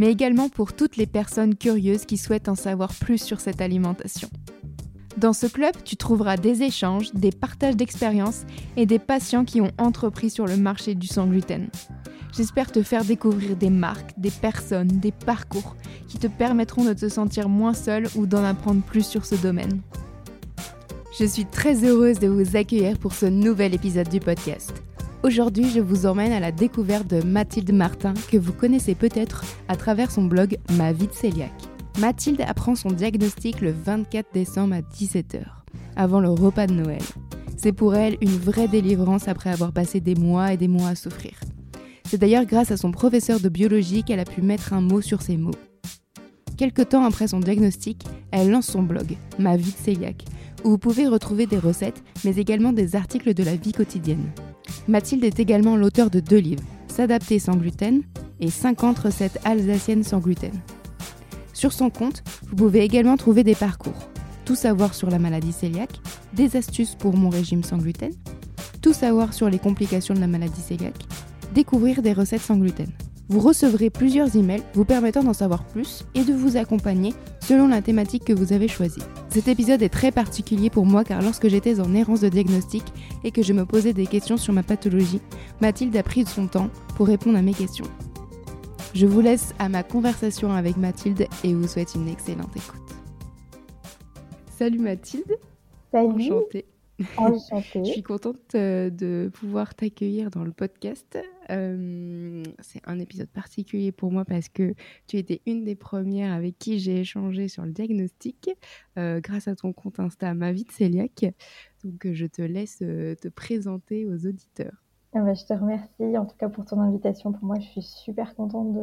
[0.00, 4.30] mais également pour toutes les personnes curieuses qui souhaitent en savoir plus sur cette alimentation.
[5.18, 8.46] Dans ce club, tu trouveras des échanges, des partages d'expériences
[8.78, 11.68] et des patients qui ont entrepris sur le marché du sans gluten.
[12.34, 15.76] J'espère te faire découvrir des marques, des personnes, des parcours
[16.08, 19.82] qui te permettront de te sentir moins seul ou d'en apprendre plus sur ce domaine.
[21.18, 24.72] Je suis très heureuse de vous accueillir pour ce nouvel épisode du podcast.
[25.22, 29.76] Aujourd'hui, je vous emmène à la découverte de Mathilde Martin, que vous connaissez peut-être à
[29.76, 31.50] travers son blog Ma vie de cœliaque.
[31.98, 35.42] Mathilde apprend son diagnostic le 24 décembre à 17h,
[35.94, 37.02] avant le repas de Noël.
[37.58, 40.94] C'est pour elle une vraie délivrance après avoir passé des mois et des mois à
[40.94, 41.34] souffrir.
[42.06, 45.20] C'est d'ailleurs grâce à son professeur de biologie qu'elle a pu mettre un mot sur
[45.20, 45.50] ses mots.
[46.56, 50.24] Quelque temps après son diagnostic, elle lance son blog, Ma vie de cœliaque,
[50.64, 54.32] où vous pouvez retrouver des recettes, mais également des articles de la vie quotidienne.
[54.88, 58.02] Mathilde est également l'auteur de deux livres, S'adapter sans gluten
[58.40, 60.52] et 50 recettes alsaciennes sans gluten.
[61.52, 64.08] Sur son compte, vous pouvez également trouver des parcours,
[64.44, 66.00] tout savoir sur la maladie cœliaque,
[66.32, 68.12] des astuces pour mon régime sans gluten,
[68.82, 71.06] tout savoir sur les complications de la maladie cœliaque,
[71.54, 72.90] découvrir des recettes sans gluten.
[73.30, 77.80] Vous recevrez plusieurs emails vous permettant d'en savoir plus et de vous accompagner selon la
[77.80, 79.04] thématique que vous avez choisie.
[79.28, 82.82] Cet épisode est très particulier pour moi car lorsque j'étais en errance de diagnostic
[83.22, 85.20] et que je me posais des questions sur ma pathologie,
[85.60, 87.84] Mathilde a pris son temps pour répondre à mes questions.
[88.94, 92.80] Je vous laisse à ma conversation avec Mathilde et vous souhaite une excellente écoute.
[94.58, 95.38] Salut Mathilde.
[95.92, 96.32] Salut.
[96.32, 96.64] Enchantée.
[97.16, 97.84] Enchantée.
[97.84, 101.16] Je suis contente euh, de pouvoir t'accueillir dans le podcast.
[101.50, 104.74] Euh, c'est un épisode particulier pour moi parce que
[105.06, 108.50] tu étais une des premières avec qui j'ai échangé sur le diagnostic
[108.98, 111.26] euh, grâce à ton compte Insta Ma vie de.
[111.84, 114.84] Donc je te laisse te présenter aux auditeurs.
[115.12, 117.32] Ah bah, je te remercie en tout cas pour ton invitation.
[117.32, 118.74] Pour moi, je suis super contente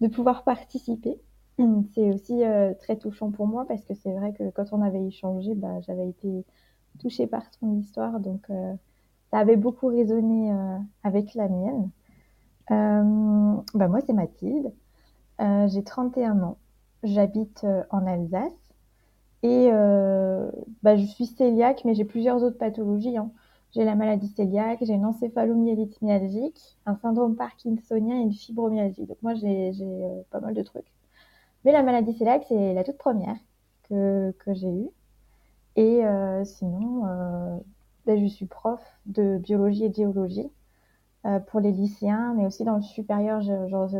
[0.00, 1.20] de, pouvoir participer.
[1.94, 2.42] C'est aussi
[2.80, 6.08] très touchant pour moi parce que c'est vrai que quand on avait échangé, bah, j'avais
[6.08, 6.44] été
[6.98, 8.20] touchée par ton histoire,
[8.50, 8.74] euh,
[9.32, 11.90] ça avait beaucoup résonné euh, avec la mienne.
[12.70, 14.72] Euh, bah moi, c'est Mathilde.
[15.40, 16.58] J'ai 31 ans.
[17.02, 18.52] J'habite en Alsace.
[19.42, 19.70] Et
[20.82, 23.16] bah, je suis cœliaque, mais j'ai plusieurs autres pathologies.
[23.16, 23.32] Hein.
[23.74, 29.06] J'ai la maladie cœliaque, j'ai une encéphalomyélite myalgique, un syndrome parkinsonien et une fibromyalgie.
[29.06, 29.72] Donc moi, j'ai
[30.30, 30.92] pas mal de trucs.
[31.64, 33.36] Mais la maladie cœliaque, c'est la toute première
[33.88, 34.90] que, que j'ai eue.
[35.76, 37.04] Et euh, sinon,
[38.08, 40.50] euh, ben, je suis prof de biologie et de géologie
[41.26, 43.40] euh, pour les lycéens, mais aussi dans le supérieur,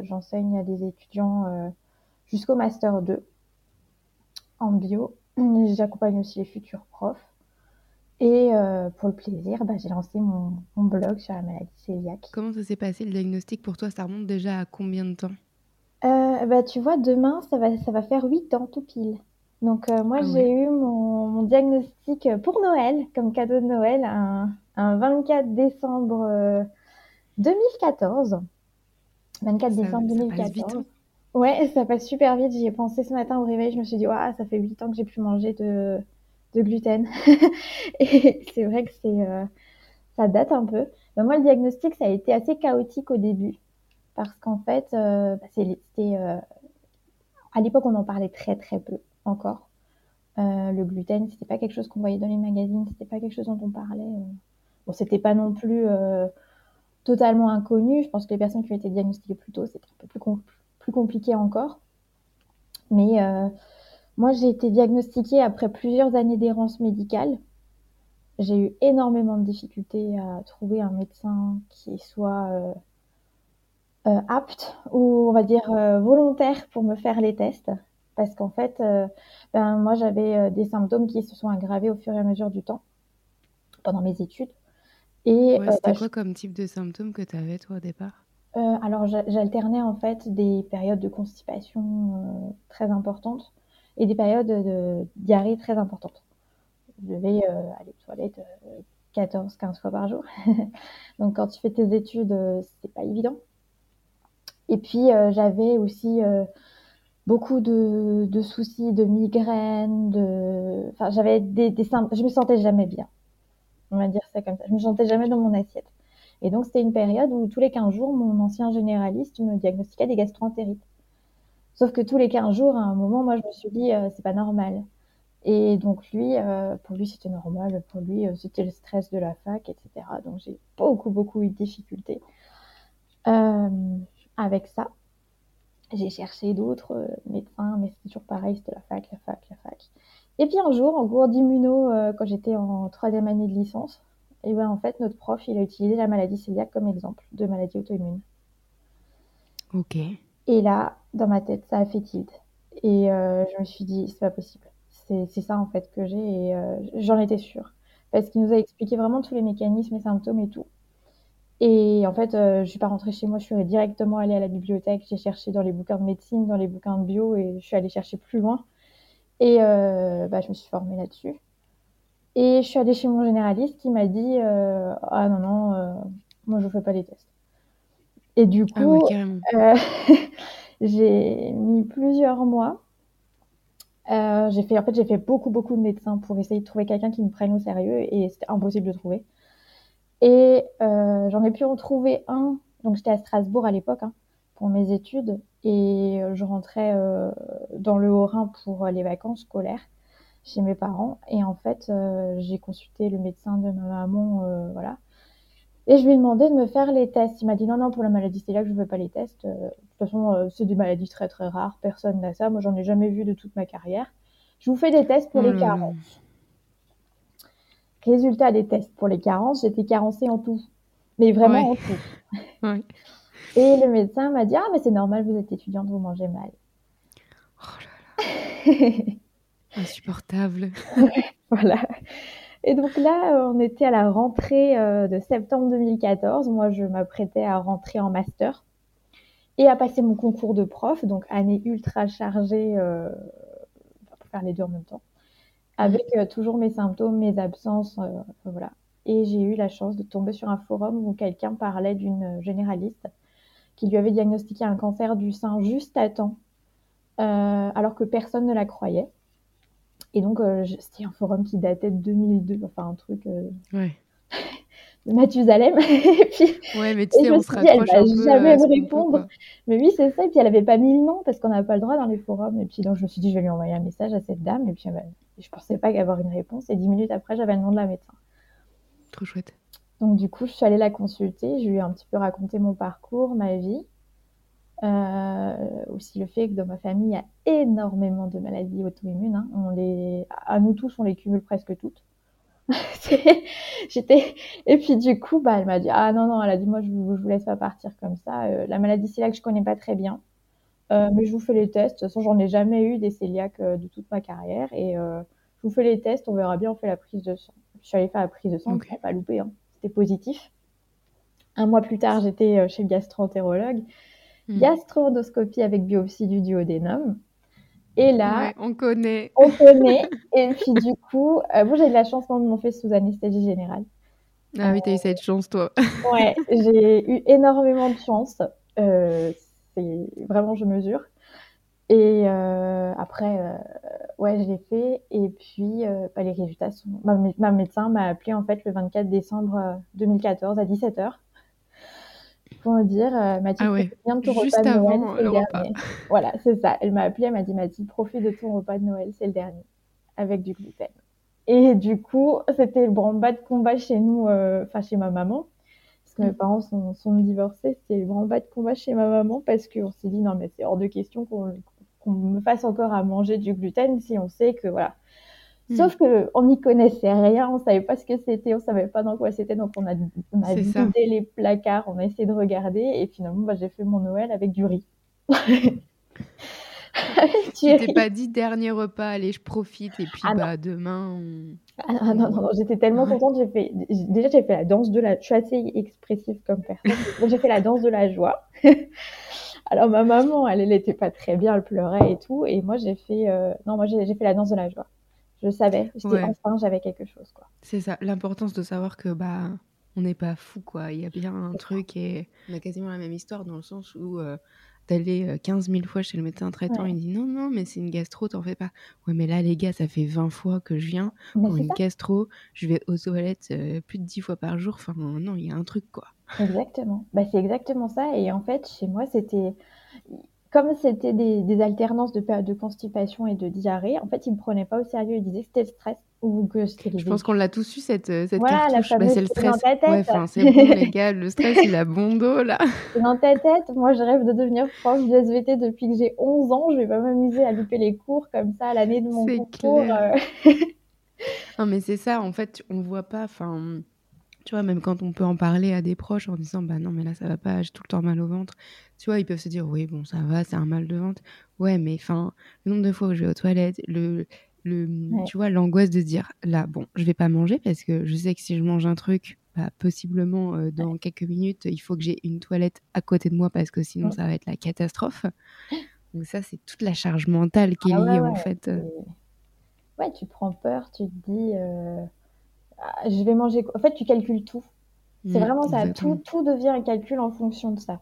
[0.03, 1.73] j'enseigne à des étudiants
[2.27, 3.25] jusqu'au master 2
[4.59, 5.17] en bio.
[5.77, 7.27] J'accompagne aussi les futurs profs.
[8.21, 8.53] Et
[8.99, 12.29] pour le plaisir, bah, j'ai lancé mon, mon, blog sur la maladie cœliaque.
[12.33, 13.91] Comment ça s'est passé le diagnostic pour toi?
[13.91, 15.33] Ça remonte déjà à combien de temps?
[16.05, 19.19] Euh, bah, Tu vois, demain, ça va, ça va faire 8 ans tout pile.
[19.61, 24.05] Donc euh, moi, Ah j'ai eu mon, mon diagnostic pour Noël, comme cadeau de Noël,
[24.05, 26.65] un, un 24 décembre euh,
[27.39, 28.41] 2014.
[29.43, 30.77] 24 Ça- décembre ça passe vite, 2014.
[30.77, 30.85] hein.
[31.35, 32.53] Ouais, ça passe super vite.
[32.53, 33.73] J'y ai pensé ce matin au réveil.
[33.73, 36.01] Je me suis dit, Ouah, ça fait 8 ans que j'ai plus mangé de,
[36.55, 37.09] de gluten.
[38.01, 39.45] Et c'est vrai que c'est, euh,
[40.17, 40.87] ça date un peu.
[41.17, 43.57] Mais moi, le diagnostic, ça a été assez chaotique au début.
[44.17, 45.77] Parce qu'en fait, euh, bah, c'était,
[46.17, 46.39] euh,
[47.53, 49.69] à l'époque, on en parlait très très peu encore.
[50.39, 53.35] Euh, le gluten, c'était pas quelque chose qu'on voyait dans les magazines, c'était pas quelque
[53.35, 54.03] chose dont on parlait.
[54.03, 54.25] euh.
[54.87, 56.27] Bon, c'était pas non plus euh,
[57.05, 58.05] totalement inconnu.
[58.05, 60.21] Je pense que les personnes qui ont été diagnostiquées plus tôt, c'était un peu plus,
[60.21, 60.43] com-
[60.81, 61.81] plus compliqué encore.
[62.93, 63.19] Mais
[64.17, 67.39] moi, j'ai été diagnostiquée après plusieurs années d'errance médicale.
[68.39, 72.75] J'ai eu énormément de difficultés à trouver un médecin qui soit
[74.29, 75.65] apte ou on va dire
[76.01, 77.71] volontaire pour me faire les tests.
[78.17, 79.09] Parce qu'en fait, euh,
[79.55, 82.51] ben, moi, j'avais euh, des symptômes qui se sont aggravés au fur et à mesure
[82.51, 82.83] du temps
[83.85, 84.51] pendant mes études.
[85.27, 87.81] Et Ouais, euh, C'était bah, quoi comme type de symptômes que tu avais toi au
[87.81, 88.27] départ?
[88.55, 93.53] Alors, j'a- j'alternais en fait des périodes de constipation très importantes
[93.97, 96.23] et des périodes de diarrhée très importantes.
[97.03, 97.43] Je devais
[97.81, 98.41] aller aux toilettes
[99.15, 100.25] 14-15 fois par jour.
[101.19, 102.35] Donc, quand tu fais tes études,
[102.83, 103.39] c'est pas évident.
[104.69, 106.45] Et puis, euh, j'avais aussi euh,
[107.27, 113.09] beaucoup de, soucis, de migraines, de, enfin, j'avais des, des je me sentais jamais bien.
[113.91, 114.65] On va dire ça comme ça.
[114.69, 115.87] Je me sentais jamais dans mon assiette.
[116.43, 120.07] Et donc, c'était une période où tous les 15 jours, mon ancien généraliste me diagnostiquait
[120.09, 120.83] des gastroentérites.
[121.75, 124.11] Sauf que tous les 15 jours, à un moment, moi, je me suis dit, euh,
[124.15, 124.85] c'est pas normal.
[125.45, 127.83] Et donc, lui, euh, pour lui, c'était normal.
[127.89, 130.07] Pour lui, euh, c'était le stress de la fac, etc.
[130.25, 132.21] Donc, j'ai beaucoup, beaucoup eu de difficultés
[134.37, 134.89] avec ça.
[135.95, 139.91] J'ai cherché d'autres médecins, mais c'était toujours pareil, c'était la fac, la fac, la fac.
[140.39, 144.01] Et puis un jour, en cours d'immuno, quand j'étais en troisième année de licence,
[144.45, 147.47] et ben en fait, notre prof, il a utilisé la maladie cœliaque comme exemple de
[147.47, 148.21] maladie auto-immune.
[149.73, 149.97] Ok.
[150.47, 152.43] Et là, dans ma tête, ça a fait tilt.
[152.83, 154.67] Et euh, je me suis dit, c'est pas possible.
[154.89, 157.75] C'est ça en fait que j'ai et euh, j'en étais sûre.
[158.13, 160.67] Parce qu'il nous a expliqué vraiment tous les mécanismes et symptômes et tout.
[161.61, 164.41] Et en fait, euh, je suis pas rentrée chez moi, je suis directement allée à
[164.41, 165.05] la bibliothèque.
[165.09, 167.77] J'ai cherché dans les bouquins de médecine, dans les bouquins de bio et je suis
[167.77, 168.65] allée chercher plus loin.
[169.41, 171.35] Et bah, je me suis formée là-dessus.
[172.35, 176.13] Et je suis allée chez mon généraliste qui m'a dit Ah non, non,
[176.47, 177.29] moi je fais pas les tests.
[178.37, 179.01] Et du Ah coup, ouais,
[179.55, 179.75] euh,
[180.81, 182.83] j'ai mis plusieurs mois.
[184.11, 186.87] Euh, j'ai fait, en fait, j'ai fait beaucoup, beaucoup de médecins pour essayer de trouver
[186.87, 189.25] quelqu'un qui me prenne au sérieux et c'était impossible de trouver.
[190.23, 192.59] Et euh, j'en ai pu en trouver un.
[192.85, 194.15] Donc, j'étais à Strasbourg à l'époque hein,
[194.55, 197.31] pour mes études et euh, je rentrais euh,
[197.77, 199.81] dans le Haut-Rhin pour les vacances scolaires
[200.45, 201.19] chez mes parents.
[201.29, 204.97] Et en fait, euh, j'ai consulté le médecin de ma maman, euh, voilà.
[205.89, 207.43] Et je lui ai demandé de me faire les tests.
[207.43, 209.45] Il m'a dit non, non, pour la maladie cœliaque, je ne veux pas les tests.
[209.45, 211.79] Euh, de toute façon, euh, c'est des maladies très très rares.
[211.83, 212.51] Personne n'a ça.
[212.51, 214.07] Moi, j'en ai jamais vu de toute ma carrière.
[214.61, 215.59] Je vous fais des tests pour les là.
[215.59, 216.22] carences.
[218.05, 220.61] Résultat des tests pour les carences, j'étais carencée en tout.
[221.19, 221.71] Mais vraiment Ouais.
[221.71, 222.39] en tout.
[222.63, 222.83] Ouais.
[223.57, 226.51] Et le médecin m'a dit Ah, mais c'est normal, vous êtes étudiante, vous mangez mal.
[227.63, 227.67] Oh
[228.19, 228.25] là
[228.65, 228.83] là,
[229.77, 230.71] insupportable.
[231.51, 231.77] Voilà.
[232.65, 236.49] Et donc là, on était à la rentrée euh, de septembre 2014.
[236.49, 238.65] Moi, je m'apprêtais à rentrer en master
[239.59, 243.11] et à passer mon concours de prof, donc année ultra chargée euh,
[244.19, 245.03] pour faire les deux en même temps,
[245.79, 248.71] avec euh, toujours mes symptômes, mes absences, euh, voilà.
[249.07, 253.09] Et j'ai eu la chance de tomber sur un forum où quelqu'un parlait d'une généraliste
[253.77, 256.37] qui lui avait diagnostiqué un cancer du sein juste à temps,
[257.21, 259.09] euh, alors que personne ne la croyait.
[260.15, 263.97] Et donc, euh, c'était un forum qui datait de 2002, enfin un truc euh, Ouais.
[265.07, 265.79] de Mathusalem.
[265.81, 268.57] et puis, Ouais, mais tu sais, je on me se suis dit, elle va jamais
[268.57, 269.27] me répondre.
[269.67, 270.25] mais oui, c'est ça.
[270.25, 272.07] Et puis, elle avait pas mis le nom parce qu'on n'a pas le droit dans
[272.07, 272.61] les forums.
[272.61, 274.43] Et puis, donc, je me suis dit, je vais lui envoyer un message à cette
[274.43, 274.69] dame.
[274.69, 275.03] Et puis, elle
[275.39, 276.69] je pensais pas avoir une réponse.
[276.71, 278.15] Et dix minutes après, j'avais le nom de la médecin.
[279.11, 279.55] Trop chouette.
[280.01, 281.63] Donc, du coup, je suis allée la consulter.
[281.63, 283.87] Je lui ai un petit peu raconté mon parcours, ma vie.
[284.83, 285.57] Euh,
[285.91, 289.37] aussi le fait que dans ma famille, il y a énormément de maladies auto-immunes.
[289.37, 289.49] hein.
[289.55, 292.03] On les, à nous tous, on les cumule presque toutes.
[292.95, 293.43] C'est-
[293.91, 294.35] J'étais
[294.67, 296.81] et puis du coup, bah, elle m'a dit ah non non, elle a dit moi
[296.83, 298.45] je vous, je vous laisse pas partir comme ça.
[298.47, 300.21] Euh, la maladie cœliaque, je connais pas très bien,
[300.91, 301.97] Euh, mais je vous fais les tests.
[301.97, 304.97] De toute façon, j'en ai jamais eu des cœliaques euh, de toute ma carrière et
[304.99, 305.21] euh,
[305.63, 306.29] je vous fais les tests.
[306.29, 306.73] On verra bien.
[306.73, 307.55] On fait la prise de sang.
[307.81, 308.85] Je suis allée faire la prise de sang, Ok.
[308.87, 309.39] je l'ai pas loupé.
[309.41, 309.51] Hein.
[309.75, 310.51] C'était positif.
[311.57, 313.83] Un mois plus tard, j'étais euh, chez le gastro-entérologue
[314.49, 314.59] Hmm.
[314.59, 317.17] gastro-endoscopie avec biopsie du duodénum.
[317.97, 319.31] Et là, Ouais, on connaît.
[319.37, 320.03] on connaît.
[320.35, 323.45] Et puis du coup, bon, j'ai de la chance quand ils m'ont fait sous anesthésie
[323.45, 323.85] générale.
[324.59, 325.73] Ah oui, t'as eu cette chance, toi.
[326.13, 328.43] Ouais, j'ai eu énormément de chance.
[328.79, 329.33] Euh,
[329.77, 331.01] c'est vraiment, je mesure.
[331.89, 333.59] Et euh, après, euh,
[334.19, 335.03] ouais, je l'ai fait.
[335.11, 336.89] Et puis, euh, bah, les résultats sont.
[337.05, 341.21] Ma, mé- ma médecin m'a appelé en fait le 24 décembre euh, 2014 à 17h
[342.61, 343.11] pour me dire
[343.43, 345.67] Mathilde, Ah ouais, bien de ton juste repas de Noël, c'est le le repas.
[345.67, 345.77] dernier.
[346.09, 346.77] Voilà, c'est ça.
[346.81, 349.33] Elle m'a appelé, elle m'a dit Mathilde, profite de ton repas de Noël, c'est le
[349.33, 349.65] dernier,
[350.17, 350.89] avec du gluten.
[351.49, 355.47] Et du coup, c'était le branle-bas de combat chez nous, enfin chez ma maman,
[356.13, 357.79] parce que mes parents sont, sont divorcés.
[357.81, 360.65] C'était le branle-bas de combat chez ma maman parce qu'on s'est dit non, mais c'est
[360.65, 364.69] hors de question qu'on me fasse encore à manger du gluten si on sait que
[364.69, 364.95] voilà.
[365.71, 365.77] Mm.
[365.77, 369.03] Sauf que on n'y connaissait rien, on savait pas ce que c'était, on savait pas
[369.03, 369.95] dans quoi c'était, donc on a,
[370.33, 370.85] on a C'est ça.
[370.85, 374.33] vidé les placards, on a essayé de regarder, et finalement, bah, j'ai fait mon Noël
[374.33, 374.87] avec du riz.
[376.95, 381.09] du Tu t'es pas dit dernier repas, allez, je profite et puis Ah bah demain.
[381.19, 381.57] on-
[381.89, 383.19] Ah, ah, non, non, non, j'étais tellement Ouais.
[383.19, 383.37] contente.
[383.39, 383.73] J'ai fait,
[384.09, 385.17] déjà, j'ai fait la danse de la.
[385.19, 386.93] Je suis assez expressive comme personne.
[387.21, 388.43] Donc, j'ai fait la danse de la joie.
[389.71, 392.45] Alors, ma maman, elle, elle était pas très bien, elle pleurait et tout.
[392.47, 393.29] Et moi, j'ai fait.
[393.29, 394.87] euh, Non, moi, j'ai j'ai fait la danse de la joie.
[395.43, 395.91] Je savais.
[395.95, 396.25] J'étais Ouais.
[396.45, 397.47] enfin, j'avais quelque chose, quoi.
[397.63, 399.51] C'est ça, l'importance de savoir que bah
[399.97, 400.93] on n'est pas fou quoi.
[400.93, 403.63] Il y a bien un truc et on a quasiment la même histoire dans le
[403.63, 404.37] sens où euh,
[404.89, 406.85] d'aller 15 000 fois chez le médecin traitant.
[406.85, 408.71] Il dit non, non, mais c'est une gastro, t'en fais pas.
[409.07, 412.29] Ouais, mais là, les gars, ça fait 20 fois que je viens pour une gastro.
[412.55, 413.55] Je vais aux toilettes
[413.87, 414.75] plus de 10 fois par jour.
[414.75, 416.09] Enfin, non, il y a un truc, quoi.
[416.41, 417.05] Exactement.
[417.13, 418.17] Bah, c'est exactement ça.
[418.17, 419.55] Et en fait, chez moi, c'était
[420.51, 424.67] comme c'était des, alternances de de constipation et de diarrhée, en fait, ils me prenaient
[424.67, 425.17] pas au sérieux.
[425.17, 427.81] Ils disaient que c'était le stress ou que c'était Je pense qu'on l'a tous eu
[427.81, 428.91] cette, euh, cette voilà, cartouche.
[428.91, 429.57] La bah, c'est le stress.
[429.63, 432.59] Ouais, c'est bon, les gars, le stress, il a bon dos, là.
[433.03, 433.69] Dans ta tête.
[433.75, 436.69] Moi, je rêve de devenir prof du SVT depuis que j'ai 11 ans.
[436.71, 439.81] Je vais pas m'amuser à louper les cours comme ça à l'année de mon concours.
[439.81, 440.13] Euh.
[441.59, 442.23] non, mais c'est ça.
[442.23, 443.25] En fait, on voit pas.
[443.25, 443.83] Enfin
[444.45, 446.91] tu vois, même quand on peut en parler à des proches en disant bah non,
[446.91, 448.55] mais là ça va pas, j'ai tout le temps mal au ventre.
[448.99, 451.23] Tu vois, ils peuvent se dire oui, bon, ça va, c'est un mal de ventre.
[451.59, 452.33] Ouais, mais enfin,
[452.65, 454.27] le nombre de fois où je vais aux toilettes, le,
[454.65, 454.89] le,
[455.27, 458.35] tu vois, l'angoisse de dire là, bon, je vais pas manger parce que je sais
[458.35, 462.03] que si je mange un truc, bah, possiblement euh, dans quelques minutes, il faut que
[462.03, 465.27] j'ai une toilette à côté de moi parce que sinon ça va être la catastrophe.
[466.15, 468.71] Donc ça, c'est toute la charge mentale qui est ah liée en fait.
[469.99, 471.53] Ouais, tu prends peur, tu te dis.
[471.55, 472.05] Euh,
[472.79, 474.65] ah, je vais manger En fait, tu calcules tout.
[475.25, 475.89] C'est vraiment ça.
[475.89, 478.01] Tout, tout, devient un calcul en fonction de ça.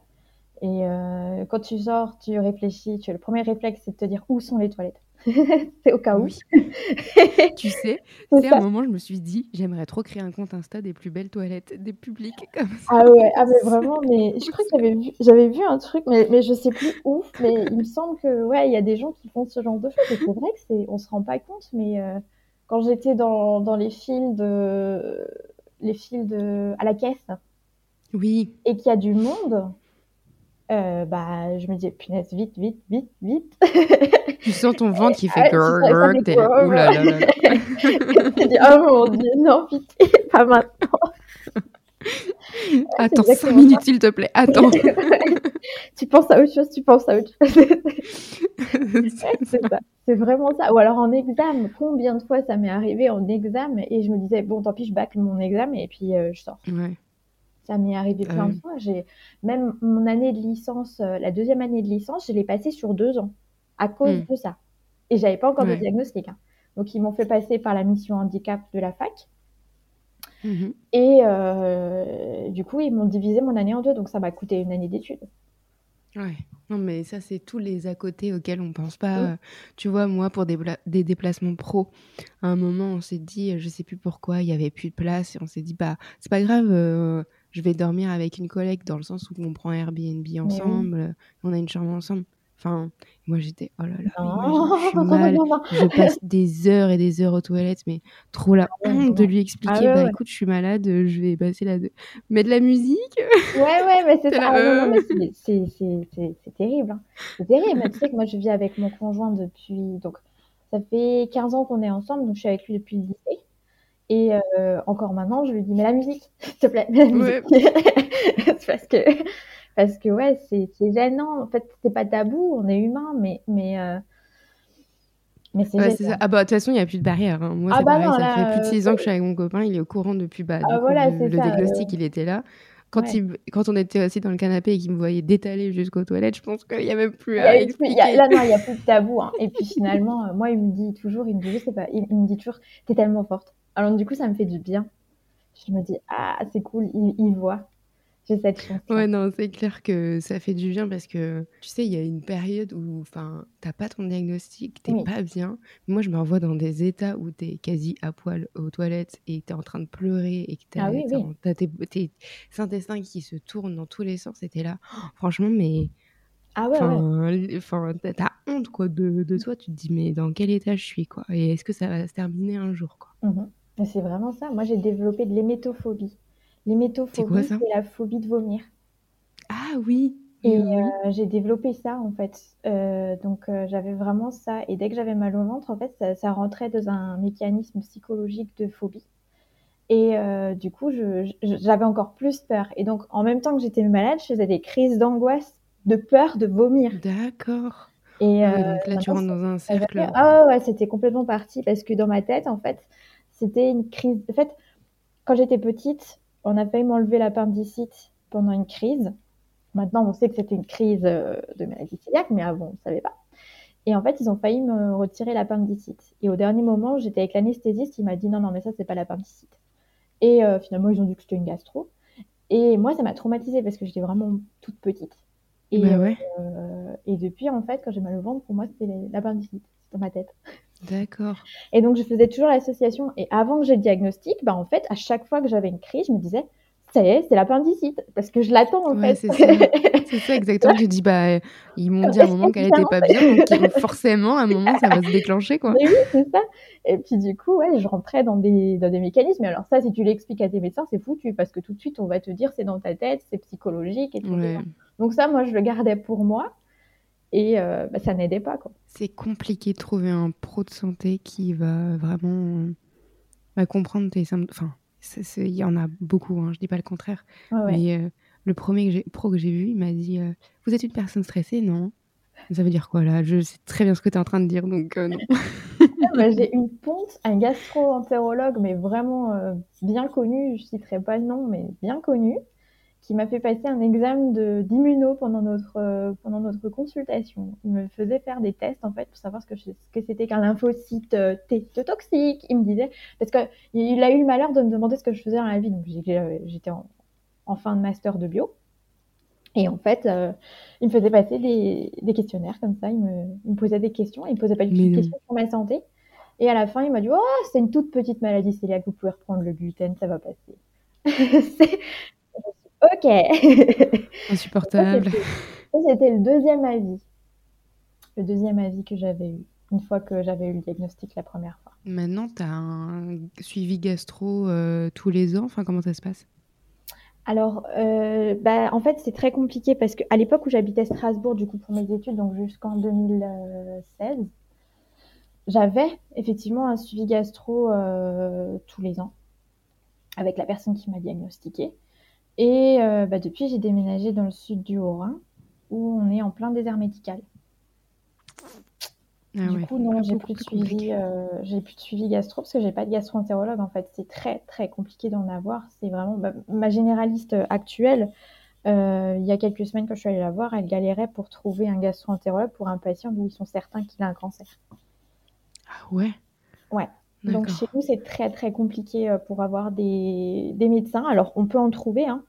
[0.63, 2.99] Et euh, quand tu sors, tu réfléchis.
[2.99, 5.03] Tu, le premier réflexe, c'est de te dire où sont les toilettes?
[5.85, 6.27] c'est au cas où.
[7.57, 8.01] tu sais,
[8.33, 10.93] c'est à un moment, je me suis dit, j'aimerais trop créer un compte Insta des
[10.93, 12.87] plus belles toilettes, des publics comme ça.
[12.89, 16.05] Ah ouais, ah mais vraiment, mais je crois que j'avais vu, j'avais vu un truc,
[16.07, 18.83] mais, mais je sais plus où, mais il me semble que ouais, il y a
[18.83, 20.13] des gens qui font ce genre de choses.
[20.13, 22.19] Et c'est vrai que c'est, on se rend pas compte, mais euh,
[22.67, 25.27] quand j'étais dans, dans, les fils de
[25.81, 27.27] les fils de à la caisse
[28.13, 29.73] oui et qu'il y a du monde
[30.71, 33.59] euh, bah je me disais punaise vite vite vite vite
[34.41, 38.79] tu sens ton ventre qui fait grrr grrr t'es là oulala là, là, là.
[38.79, 40.99] oh mon dieu non pitié pas maintenant
[42.99, 44.31] Attends 5 minutes, s'il te plaît.
[44.35, 44.71] Attends.
[45.97, 47.67] tu penses à autre chose, tu penses à autre chose.
[49.45, 49.79] c'est ça.
[50.07, 50.73] C'est vraiment ça.
[50.73, 54.19] Ou alors en examen, combien de fois ça m'est arrivé en examen et je me
[54.19, 56.59] disais, bon, tant pis, je bâcle mon examen et puis euh, je sors.
[56.69, 56.97] Ouais.
[57.71, 58.73] Ça m'est arrivé plein de fois.
[58.79, 59.07] J'ai
[59.45, 62.95] même mon année de licence, euh, la deuxième année de licence, je l'ai passée sur
[62.95, 63.33] deux ans
[63.79, 64.27] à cause hmm.
[64.29, 64.57] de ça.
[65.09, 66.27] Et j'avais pas encore de diagnostic.
[66.27, 66.37] Hein.
[66.77, 69.13] Donc ils m'ont fait passer par la mission handicap de la fac.
[70.43, 74.33] Mmh et euh, du coup, ils m'ont divisé mon année en deux, donc ça m'a
[74.33, 75.21] coûté une année d'études.
[76.17, 76.39] Ouais,
[76.71, 79.19] non, mais ça, c'est tous les à côté auxquels on pense pas.
[79.19, 79.37] Euh,
[79.77, 81.93] tu vois, moi, pour des, des déplacements pro,
[82.43, 84.95] à un moment, on s'est dit, je sais plus pourquoi, il y avait plus de
[84.95, 88.49] place, et on s'est dit, bah, c'est pas grave, euh, je vais dormir avec une
[88.49, 92.25] collègue, dans le sens où on prend Airbnb ensemble, on a une chambre ensemble.
[92.61, 92.91] Enfin,
[93.27, 94.11] moi j'étais, oh là là,
[94.83, 95.35] je, suis mal.
[95.73, 98.03] je passe des heures et des heures aux toilettes, mais
[98.33, 101.65] trop la honte de lui expliquer, ah bah écoute, je suis malade, je vais passer.
[101.65, 101.91] De...
[102.29, 103.17] Mais de la musique?
[103.57, 104.35] Ouais, ouais, mais c'est.
[104.39, 104.91] Ah
[105.33, 106.93] c'est terrible.
[106.93, 107.01] Hein.
[107.39, 107.91] C'est terrible.
[107.91, 109.99] tu sais que moi je vis avec mon conjoint depuis.
[110.03, 110.19] Donc,
[110.71, 113.43] ça fait 15 ans qu'on est ensemble, donc je suis avec lui depuis le lycée.
[114.11, 117.45] Et euh, encore maintenant, je lui dis, mais la musique, s'il te plaît, la musique.
[118.67, 118.97] parce que
[119.77, 121.43] parce que ouais, c'est gênant.
[121.43, 123.99] En fait, c'est pas tabou, on est humain, mais mais euh,
[125.55, 125.79] mais c'est
[126.21, 127.41] Ah bah de toute façon, il n'y a plus de barrière.
[127.43, 127.55] Hein.
[127.55, 129.63] Moi, ah bah ça fait plus de 6 ans que je suis avec mon copain,
[129.63, 132.43] il est au courant depuis bah, ah le, diagnostic, il était là.
[132.91, 136.05] Quand, il, quand on était assis dans le canapé et qu'il me voyait détaler jusqu'aux
[136.05, 138.17] toilettes, je pense qu'il n'y a même plus à expliquer.
[138.17, 139.23] là, non, il n'y a plus de tabou.
[139.23, 139.31] Hein.
[139.39, 141.87] Et puis finalement, euh, moi, il me dit toujours, il me dit, je sais pas,
[141.93, 143.55] il, me dit toujours, t'es tellement forte.
[143.75, 144.87] Alors du coup, ça me fait du bien.
[145.67, 147.69] Je me dis, ah, c'est cool, il, il voit
[148.37, 148.81] cette chance.
[148.89, 151.97] Ouais, non, c'est clair que ça fait du bien parce que tu sais, il y
[151.97, 155.59] a une période où enfin, t'as pas ton diagnostic, t'es pas bien.
[155.89, 159.43] Moi, je me revois dans des états où t'es quasi à poil aux toilettes et
[159.43, 161.55] t'es en train de pleurer et que t'as ah
[161.91, 162.11] tes,
[162.59, 164.79] intestins qui se tournent dans tous les sens et t'es là.
[165.15, 165.91] franchement, mais.
[166.57, 169.55] Ah ouais, Enfin, t'as honte quoi de, de, toi.
[169.55, 171.25] Tu te dis, mais dans quel état je suis quoi?
[171.29, 173.31] Et est-ce que ça va se terminer un jour quoi?
[173.31, 173.47] Mmh
[173.85, 174.51] C'est vraiment ça.
[174.51, 176.17] Moi, j'ai développé de l'hémétophobie.
[176.67, 178.61] L'hémétophobie, c'est la phobie de vomir.
[179.49, 180.17] Ah oui.
[180.43, 182.41] Et euh, j'ai développé ça en fait.
[182.65, 184.61] Euh, donc euh, j'avais vraiment ça.
[184.69, 188.51] Et dès que j'avais mal au ventre, en fait, ça, rentrait dans un mécanisme psychologique
[188.59, 189.05] de phobie.
[189.93, 190.15] Et
[190.55, 190.93] du coup,
[191.43, 192.69] j'avais encore plus peur.
[192.77, 196.37] Et donc, en même temps que j'étais malade, je faisais des crises d'angoisse, de peur
[196.37, 196.93] de vomir.
[197.03, 197.91] D'accord.
[198.21, 200.07] Et donc là, tu rentres dans un cercle.
[200.15, 202.79] Ah ouais, c'était complètement parti parce que dans ma tête, en fait,
[203.41, 204.23] c'était une crise.
[204.31, 204.51] En fait,
[205.25, 209.13] quand j'étais petite, on a failli m'enlever l'appendicite pendant une crise.
[209.75, 212.79] Maintenant, on sait que c'était une crise euh, de maladie cœliaque, mais avant, on ne
[212.85, 213.17] savait pas.
[213.87, 216.15] Et en fait, ils ont failli me retirer l'appendicite.
[216.23, 218.85] Et au dernier moment, j'étais avec l'anesthésiste, il m'a dit non, non, mais ça, c'est
[218.85, 219.59] pas l'appendicite.
[220.23, 221.91] Et euh, finalement, ils ont dit que c'était une gastro.
[222.51, 225.17] Et moi, ça m'a traumatisée parce que j'étais vraiment toute petite.
[225.73, 226.17] Et, Bah ouais.
[226.41, 229.99] euh, et depuis, en fait, quand j'ai mal au ventre, pour moi, c'était l'appendicite dans
[229.99, 230.35] ma tête.
[230.89, 231.37] D'accord.
[231.73, 233.11] Et donc, je faisais toujours l'association.
[233.17, 235.81] Et avant que j'ai le diagnostic, bah, en fait, à chaque fois que j'avais une
[235.81, 236.45] crise, je me disais,
[236.93, 238.01] ça y est, c'est l'appendicite.
[238.15, 239.29] Parce que je l'attends, en Ouais, fait.
[239.29, 239.47] c'est ça.
[240.07, 240.75] C'est ça exactement.
[240.79, 241.39] J'ai dit, bah,
[241.77, 244.77] ils m'ont dit à un moment qu'elle était pas bien, donc forcément, à un moment,
[244.79, 245.73] ça va se déclencher, quoi.
[245.79, 246.41] Mais oui, c'est ça.
[246.87, 249.45] Et puis du coup, ouais, je rentrais dans des, dans des mécanismes.
[249.45, 251.79] Et alors ça, si tu l'expliques à tes médecins, c'est foutu parce que tout de
[251.79, 254.33] suite, on va te dire c'est dans ta tête, c'est psychologique, etc.
[254.35, 254.59] Ouais.
[254.99, 256.55] Donc ça, moi, je le gardais pour moi
[257.33, 258.59] et euh, bah, ça n'aidait pas.
[258.87, 262.75] C'est compliqué de trouver un pro de santé qui va vraiment euh,
[263.57, 264.49] va comprendre tes symptômes.
[264.51, 264.75] Enfin,
[265.37, 267.25] il y en a beaucoup, hein, je dis pas le contraire.
[267.53, 267.73] Ouais.
[267.73, 268.09] Mais euh,
[268.45, 270.33] le premier que pro que j'ai vu, il m'a dit euh,
[270.67, 271.93] Vous êtes une personne stressée Non?
[272.51, 273.23] Ça veut dire quoi là?
[273.23, 275.19] Je sais très bien ce que tu es en train de dire, donc non.
[276.17, 279.33] Bah, j'ai une ponte, un gastro-entérologue, mais vraiment
[279.81, 282.37] bien connu, je citerai pas le nom, mais bien connu,
[283.03, 287.55] qui m'a fait passer un examen d'immuno pendant notre, euh, pendant notre consultation.
[287.65, 290.01] Il me faisait faire des tests, en fait, pour savoir ce que, je- ce que
[290.07, 292.45] c'était qu'un lymphocyte euh, T toxique.
[292.51, 295.23] Il me disait, parce qu'il a eu le malheur de me demander ce que je
[295.23, 295.71] faisais dans la vie.
[295.71, 296.87] Donc, euh, j'étais en,
[297.47, 298.53] en fin de master de bio.
[299.57, 300.33] Et en fait, euh,
[300.81, 302.91] il me faisait passer des, des questionnaires comme ça.
[302.91, 304.27] Il me, il me posait des questions.
[304.27, 305.81] Il me posait pas du tout de questions sur ma santé.
[306.39, 307.19] Et à la fin, il m'a dit Oh,
[307.53, 310.57] c'est une toute petite maladie cœliaque, vous pouvez reprendre le gluten, ça va passer.
[311.59, 311.81] C'est-
[312.83, 313.05] Ok.
[314.31, 315.11] Insupportable.
[315.11, 315.25] Ça, c'était-
[315.73, 317.01] ça, C'était le deuxième avis.
[318.17, 321.59] Le deuxième avis que j'avais eu, une fois que j'avais eu le diagnostic la première
[321.63, 321.73] fois.
[321.85, 325.45] Maintenant, tu as un suivi gastro euh, tous les ans?
[325.45, 326.27] Enfin, comment ça se passe?
[327.27, 331.47] Alors, euh, bah, en fait, c'est très compliqué parce qu'à l'époque où j'habitais Strasbourg, du
[331.47, 334.19] coup, pour mes études, donc jusqu'en 2016,
[335.47, 339.13] j'avais effectivement un suivi gastro euh, tous les ans
[340.17, 341.73] avec la personne qui m'a diagnostiqué.
[342.43, 345.21] Et euh, bah, depuis, j'ai déménagé dans le sud du Haut-Rhin
[345.69, 347.21] où on est en plein désert médical.
[349.37, 352.09] Ah du ouais, coup, non, j'ai beaucoup plus de suivi, euh, j'ai plus de suivi
[352.09, 353.91] gastro parce que j'ai pas de gastro-entérologue en fait.
[353.93, 355.65] C'est très très compliqué d'en avoir.
[355.79, 358.11] C'est vraiment bah, ma généraliste actuelle.
[358.67, 361.29] euh, il y a quelques semaines que je suis allée la voir, elle galérait pour
[361.29, 364.47] trouver un gastro-entérologue pour un patient d'où ils sont certains qu'il a un cancer.
[365.69, 366.13] Ah ouais?
[366.71, 366.89] Ouais.
[367.23, 371.05] Donc chez nous, c'est très très compliqué pour avoir des, des médecins.
[371.05, 372.25] Alors on peut en trouver, hein,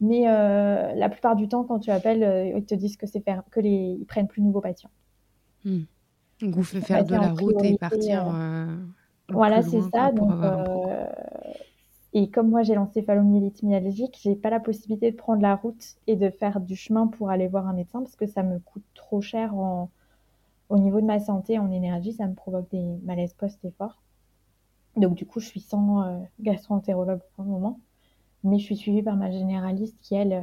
[0.00, 3.22] mais euh, la plupart du temps, quand tu appelles, euh, ils te disent que c'est
[3.50, 4.90] que les ils prennent plus de nouveaux patients.
[6.40, 8.28] Donc, vous faites faire de la route et partir.
[8.28, 8.76] euh,
[9.28, 10.12] Voilà, c'est ça.
[10.12, 10.36] Donc,
[12.14, 16.16] et comme moi j'ai l'encéphalomyélite myalgique, j'ai pas la possibilité de prendre la route et
[16.16, 19.20] de faire du chemin pour aller voir un médecin parce que ça me coûte trop
[19.20, 19.90] cher en...
[20.70, 24.02] au niveau de ma santé, en énergie, ça me provoque des malaises post-effort.
[24.96, 27.80] Donc du coup, je suis sans euh, gastro-entérologue pour le moment,
[28.44, 30.42] mais je suis suivie par ma généraliste qui elle, euh,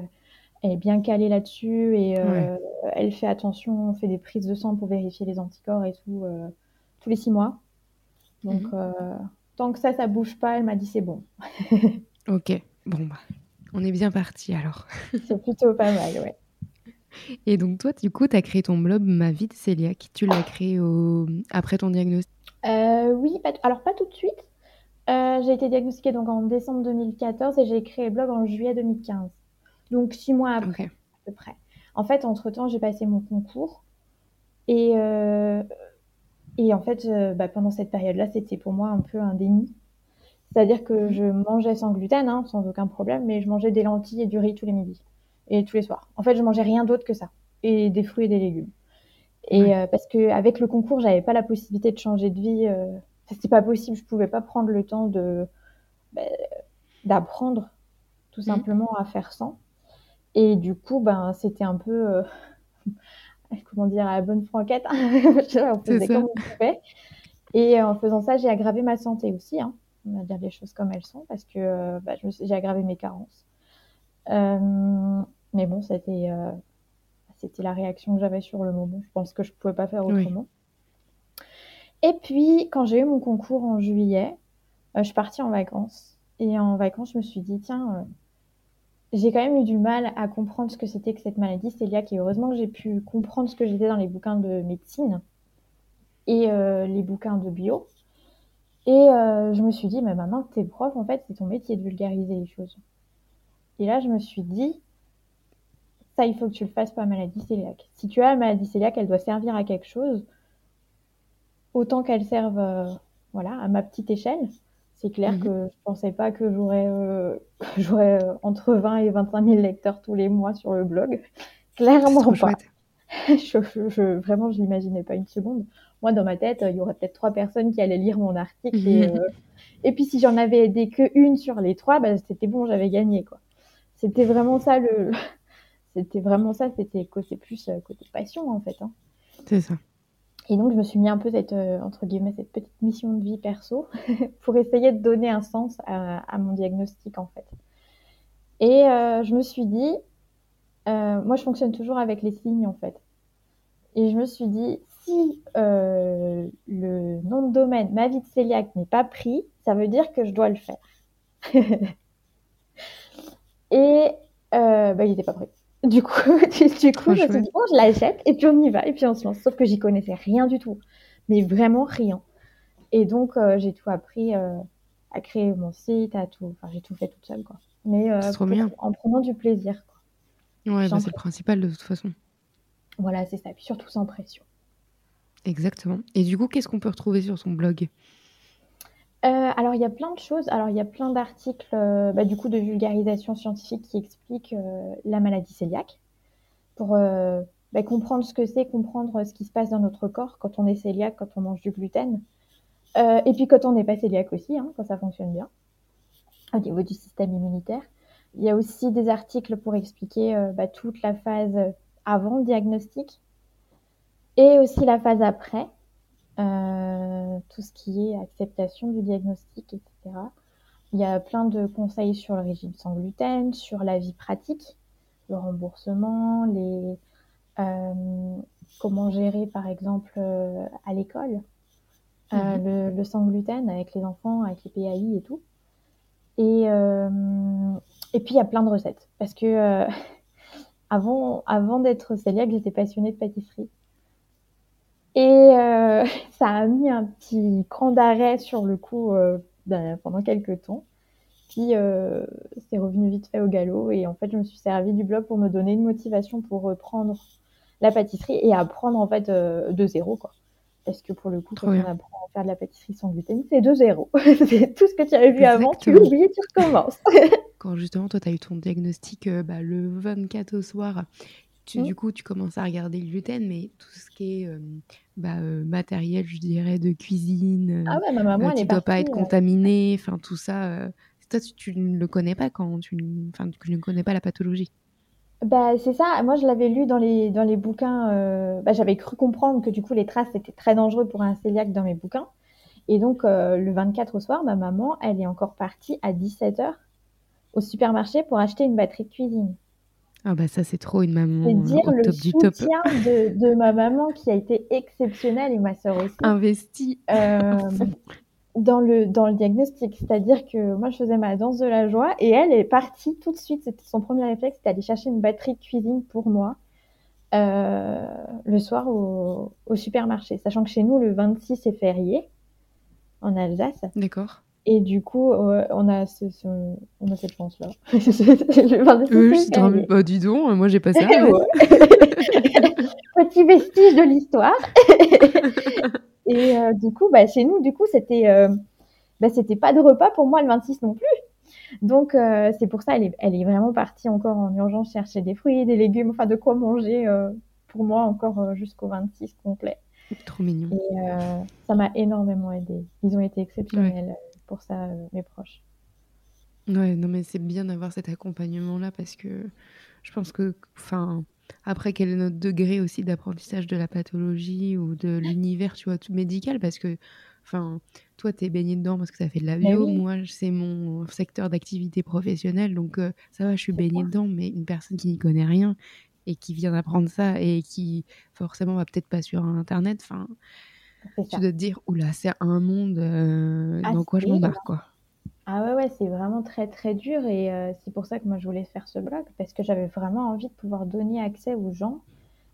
[0.63, 2.57] elle est bien calée là-dessus et euh,
[2.93, 6.23] elle fait attention, on fait des prises de sang pour vérifier les anticorps et tout
[6.25, 6.49] euh,
[7.01, 7.59] tous les six mois.
[8.43, 8.71] Donc Mhm.
[9.55, 11.23] tant que ça, ça bouge pas, elle m'a dit c'est bon.
[12.27, 12.51] Ok,
[12.85, 13.19] bon, bah,
[13.73, 14.87] on est bien parti alors.
[15.25, 16.37] C'est plutôt pas mal, ouais.
[17.45, 20.09] Et donc, toi, du coup, tu as créé ton blog Ma vie de cœliaque.
[20.13, 21.27] Tu l'as créé au...
[21.49, 22.31] après ton diagnostic?
[22.65, 24.45] Euh, oui, pas alors pas tout de suite.
[25.11, 28.73] Euh, j'ai été diagnostiquée donc en décembre 2014 et j'ai créé le blog en juillet
[28.73, 29.29] 2015.
[29.91, 30.89] Donc six mois après, à
[31.25, 31.55] peu près.
[31.95, 33.83] En fait, entre-temps, j'ai passé mon concours
[34.67, 35.63] et, euh,
[36.57, 39.73] et en fait, euh, bah, pendant cette période-là, c'était pour moi un peu un déni.
[40.53, 44.21] C'est-à-dire que je mangeais sans gluten, hein, sans aucun problème, mais je mangeais des lentilles
[44.23, 45.01] et du riz tous les midis
[45.49, 46.09] et tous les soirs.
[46.17, 47.31] En fait, je mangeais rien d'autre que ça
[47.63, 48.69] et des fruits et des légumes.
[49.49, 49.87] Et Ouais.
[49.87, 52.67] parce que avec le concours, j'avais pas la possibilité de changer de vie.
[53.31, 53.97] C'était pas possible.
[53.97, 55.47] Je pouvais pas prendre le temps de
[56.13, 56.21] bah,
[57.05, 57.69] d'apprendre
[58.31, 58.45] tout Mhm.
[58.47, 59.59] simplement à faire sans.
[60.35, 62.23] Et du coup, ben c'était un peu euh,
[63.65, 64.85] comment dire à la bonne franquette.
[64.91, 66.81] on C'est faisait comme on pouvait.
[67.53, 69.61] Et en faisant ça, j'ai aggravé ma santé aussi.
[69.61, 69.73] Hein.
[70.05, 72.83] On va dire les choses comme elles sont parce que euh, bah, suis- j'ai aggravé
[72.83, 73.45] mes carences.
[74.29, 75.21] Euh,
[75.53, 76.51] mais bon, c'était euh,
[77.37, 79.01] c'était la réaction que j'avais sur le moment.
[79.03, 80.25] Je pense que je pouvais pas faire Oui.
[82.03, 84.35] Et puis, quand j'ai eu mon concours en juillet,
[84.95, 86.17] euh, je suis partie en vacances.
[86.39, 88.03] Et en vacances, je me suis dit, tiens, euh,
[89.13, 92.11] j'ai quand même eu du mal à comprendre ce que c'était que cette maladie cœliaque.
[92.13, 95.21] Et heureusement que j'ai pu comprendre ce que j'étais dans les bouquins de médecine
[96.27, 97.87] et euh, les bouquins de bio.
[98.87, 98.91] Et
[99.53, 102.33] je me suis dit, mais que t'es prof, en fait, c'est ton métier de vulgariser
[102.33, 102.79] les choses.
[103.77, 104.81] Et là, je me suis dit,
[106.15, 107.89] ça, il faut que tu le fasses pour la maladie cœliaque.
[107.93, 110.25] Si tu as la maladie cœliaque, elle doit servir à quelque chose,
[111.73, 112.85] autant qu'elle serve euh,
[113.33, 114.39] voilà, à ma petite échelle.
[114.95, 115.39] C'est clair Mhm.
[115.39, 117.35] que je pensais pas que j'aurais euh,
[117.93, 121.21] euh, entre 20 et 25 000 lecteurs tous les mois sur le blog.
[121.75, 122.53] Clairement pas.
[123.27, 125.65] je, je, vraiment, je l'imaginais pas une seconde.
[126.01, 128.87] Moi, dans ma tête, il y aurait peut-être trois personnes qui allaient lire mon article.
[128.87, 129.27] Et, euh,
[129.83, 132.89] et puis, si j'en avais aidé que une sur les trois, bah, c'était bon, j'avais
[132.89, 133.23] gagné.
[133.23, 133.39] quoi.
[133.95, 135.11] C'était vraiment ça le.
[135.95, 138.77] C'était vraiment ça, c'était côté plus euh, côté passion en fait.
[138.81, 138.91] Hein.
[139.45, 139.73] C'est ça.
[140.49, 143.13] Et donc je me suis mis un peu cette euh, entre guillemets cette petite mission
[143.13, 143.87] de vie perso
[144.41, 147.45] pour essayer de donner un sens à, mon diagnostic en fait.
[148.59, 148.83] Et
[149.23, 149.95] je me suis dit,
[150.85, 152.99] moi je fonctionne toujours avec les signes en fait.
[153.95, 158.75] Et je me suis dit, si euh, le nom de domaine ma vie de cœliaque
[158.75, 160.77] n'est pas pris, ça veut dire que je dois le faire.
[163.71, 164.11] et
[164.53, 165.47] euh, bah, il n'était pas pris.
[165.83, 166.11] Du coup,
[166.81, 168.93] du, coup je me suis dit, bon, je l'achète et puis on y va et
[168.93, 169.39] puis on se lance.
[169.39, 170.79] Sauf que j'y connaissais rien du tout,
[171.27, 172.21] mais vraiment rien.
[172.91, 176.55] Et donc, euh, j'ai tout appris à créer mon site, à tout.
[176.57, 177.57] Enfin, j'ai tout fait toute seule, quoi.
[177.85, 178.11] Mais
[178.77, 179.83] en prenant du plaisir.
[179.87, 180.75] Quoi.
[180.75, 182.13] Ouais, bah, c'est le principal de toute façon.
[182.97, 183.51] Voilà, c'est ça.
[183.53, 184.43] Puis surtout sans pression.
[185.45, 185.99] Exactement.
[186.13, 187.87] Et du coup, qu'est-ce qu'on peut retrouver sur son blog?
[189.23, 190.47] Euh, alors il y a plein de choses.
[190.49, 194.53] Alors il y a plein d'articles, euh, bah, du coup, de vulgarisation scientifique qui expliquent
[194.53, 195.99] euh, la maladie cœliaque
[196.75, 196.97] pour
[197.73, 200.65] bah, comprendre ce que c'est, comprendre ce qui se passe dans notre corps quand on
[200.65, 202.19] est cœliaque, quand on mange du gluten,
[202.95, 205.47] et puis quand on n'est pas cœliaque aussi, hein, quand ça fonctionne bien
[206.53, 207.83] au niveau du système immunitaire.
[208.33, 211.55] Il y a aussi des articles pour expliquer bah, toute la phase
[212.05, 213.21] avant le diagnostic
[214.37, 215.67] et aussi la phase après,
[216.39, 220.17] euh, tout ce qui est acceptation du diagnostic, etc.
[220.93, 224.77] Il y a plein de conseils sur le régime sans gluten, sur la vie pratique,
[225.29, 226.97] le remboursement, les
[227.59, 228.37] euh,
[228.79, 231.41] comment gérer par exemple euh, à l'école
[232.31, 232.63] mhm.
[232.63, 235.41] le, le, sans gluten avec les enfants, avec les PAI et tout.
[236.37, 236.63] Et,
[238.13, 239.85] et puis il y a plein de recettes parce que
[240.89, 243.69] avant, avant d'être cœliaque, j'étais passionnée de pâtisserie.
[245.15, 250.21] Et euh, ça a mis un petit cran d'arrêt sur le coup euh, ben, pendant
[250.21, 250.85] quelques temps.
[251.49, 252.25] Puis euh,
[252.69, 255.25] c'est revenu vite fait au galop et en fait je me suis servi du blog
[255.25, 257.19] pour me donner une motivation pour reprendre
[257.81, 260.31] la pâtisserie et apprendre en fait de zéro quoi.
[260.85, 263.43] Parce que pour le coup, quand on apprend à faire de la pâtisserie sans gluten,
[263.51, 264.09] c'est de zéro.
[264.47, 266.97] c'est tout ce que tu avais vu avant, tu l'oublies, tu recommences.
[267.59, 271.03] quand justement, toi, tu as eu ton diagnostic bah, le 24 au soir,
[271.65, 271.83] tu, mmh.
[271.83, 274.49] du coup, tu commences à regarder le gluten, mais tout ce qui est
[275.17, 279.11] bah, matériel, je dirais, de cuisine, ah ouais, ma maman, elle ne doit pas être
[279.11, 280.89] contaminé, enfin tout ça.
[281.29, 284.71] toi, tu, ne le connais pas quand tu, tu ne connais pas la pathologie.
[285.43, 286.21] Bah, c'est ça.
[286.23, 288.61] Moi, je l'avais lu dans les, dans les bouquins.
[288.61, 291.71] bah, j'avais cru comprendre que du coup, les traces étaient très dangereux pour un cœliaque
[291.71, 292.27] dans mes bouquins.
[292.87, 296.73] Et donc, le 24 au soir, ma maman, elle est encore partie à 17h
[297.53, 299.55] au supermarché pour acheter une batterie de cuisine.
[300.23, 302.53] Ah bah ça c'est trop une maman C'est dire au le top du top.
[302.53, 306.15] soutien de, de, ma maman qui a été exceptionnelle et ma sœur aussi.
[306.21, 306.99] Investie.
[307.09, 307.57] Euh,
[308.55, 312.13] dans le dans le diagnostic, c'est-à-dire que moi je faisais ma danse de la joie
[312.19, 313.63] et elle est partie tout de suite.
[313.63, 316.55] C'était son premier réflexe, c'était d'aller chercher une batterie de cuisine pour moi
[317.33, 318.05] euh,
[318.45, 322.29] le soir au, au supermarché, sachant que chez nous le 26 c'est férié
[323.21, 323.81] en Alsace.
[323.95, 324.43] D'accord.
[324.65, 326.25] Et du coup, on, a ce,
[326.99, 327.69] on a cette chance-là.
[329.57, 330.99] euh, bah, dis donc, moi j'ai pas ça.
[333.15, 334.53] Petit vestige de l'histoire.
[336.27, 338.49] et euh, du coup, bah, chez nous, du coup, c'était euh,
[339.19, 341.05] bah, c'était pas de repas pour moi le 26 non plus.
[341.81, 345.21] Donc euh, c'est pour ça, elle est, elle est vraiment partie encore en urgence chercher
[345.21, 347.07] des fruits, des légumes, enfin de quoi manger
[347.67, 349.77] pour moi encore jusqu'au 26 complet.
[350.25, 350.69] Trop mignon.
[350.71, 350.95] Et
[351.67, 352.85] ça m'a énormément aidé.
[353.03, 354.15] Ils ont été exceptionnels
[354.51, 355.63] pour ça, euh, mes proches.
[356.67, 359.49] Ouais, non, mais c'est bien d'avoir cet accompagnement-là parce que
[360.03, 361.23] je pense que, enfin,
[361.63, 365.97] après, quel est notre degré aussi d'apprentissage de la pathologie ou de l'univers, tu vois,
[365.97, 366.97] tout médical Parce que,
[367.45, 367.79] enfin,
[368.17, 369.87] toi, tu es baigné dedans parce que ça fait de la bah bio.
[369.87, 374.49] Moi, c'est mon secteur d'activité professionnelle, donc euh, ça va, je suis baignée dedans, mais
[374.49, 375.77] une personne qui n'y connaît rien
[376.25, 380.27] et qui vient d'apprendre ça et qui, forcément, va peut-être pas sur Internet, enfin,
[381.15, 384.83] tu dois te dire, oula, c'est un monde euh, dans quoi je m'embarque, quoi.
[385.45, 387.25] Ah ouais, ouais, c'est vraiment très, très dur.
[387.25, 389.87] Et euh, c'est pour ça que moi, je voulais faire ce blog, parce que j'avais
[389.87, 392.01] vraiment envie de pouvoir donner accès aux gens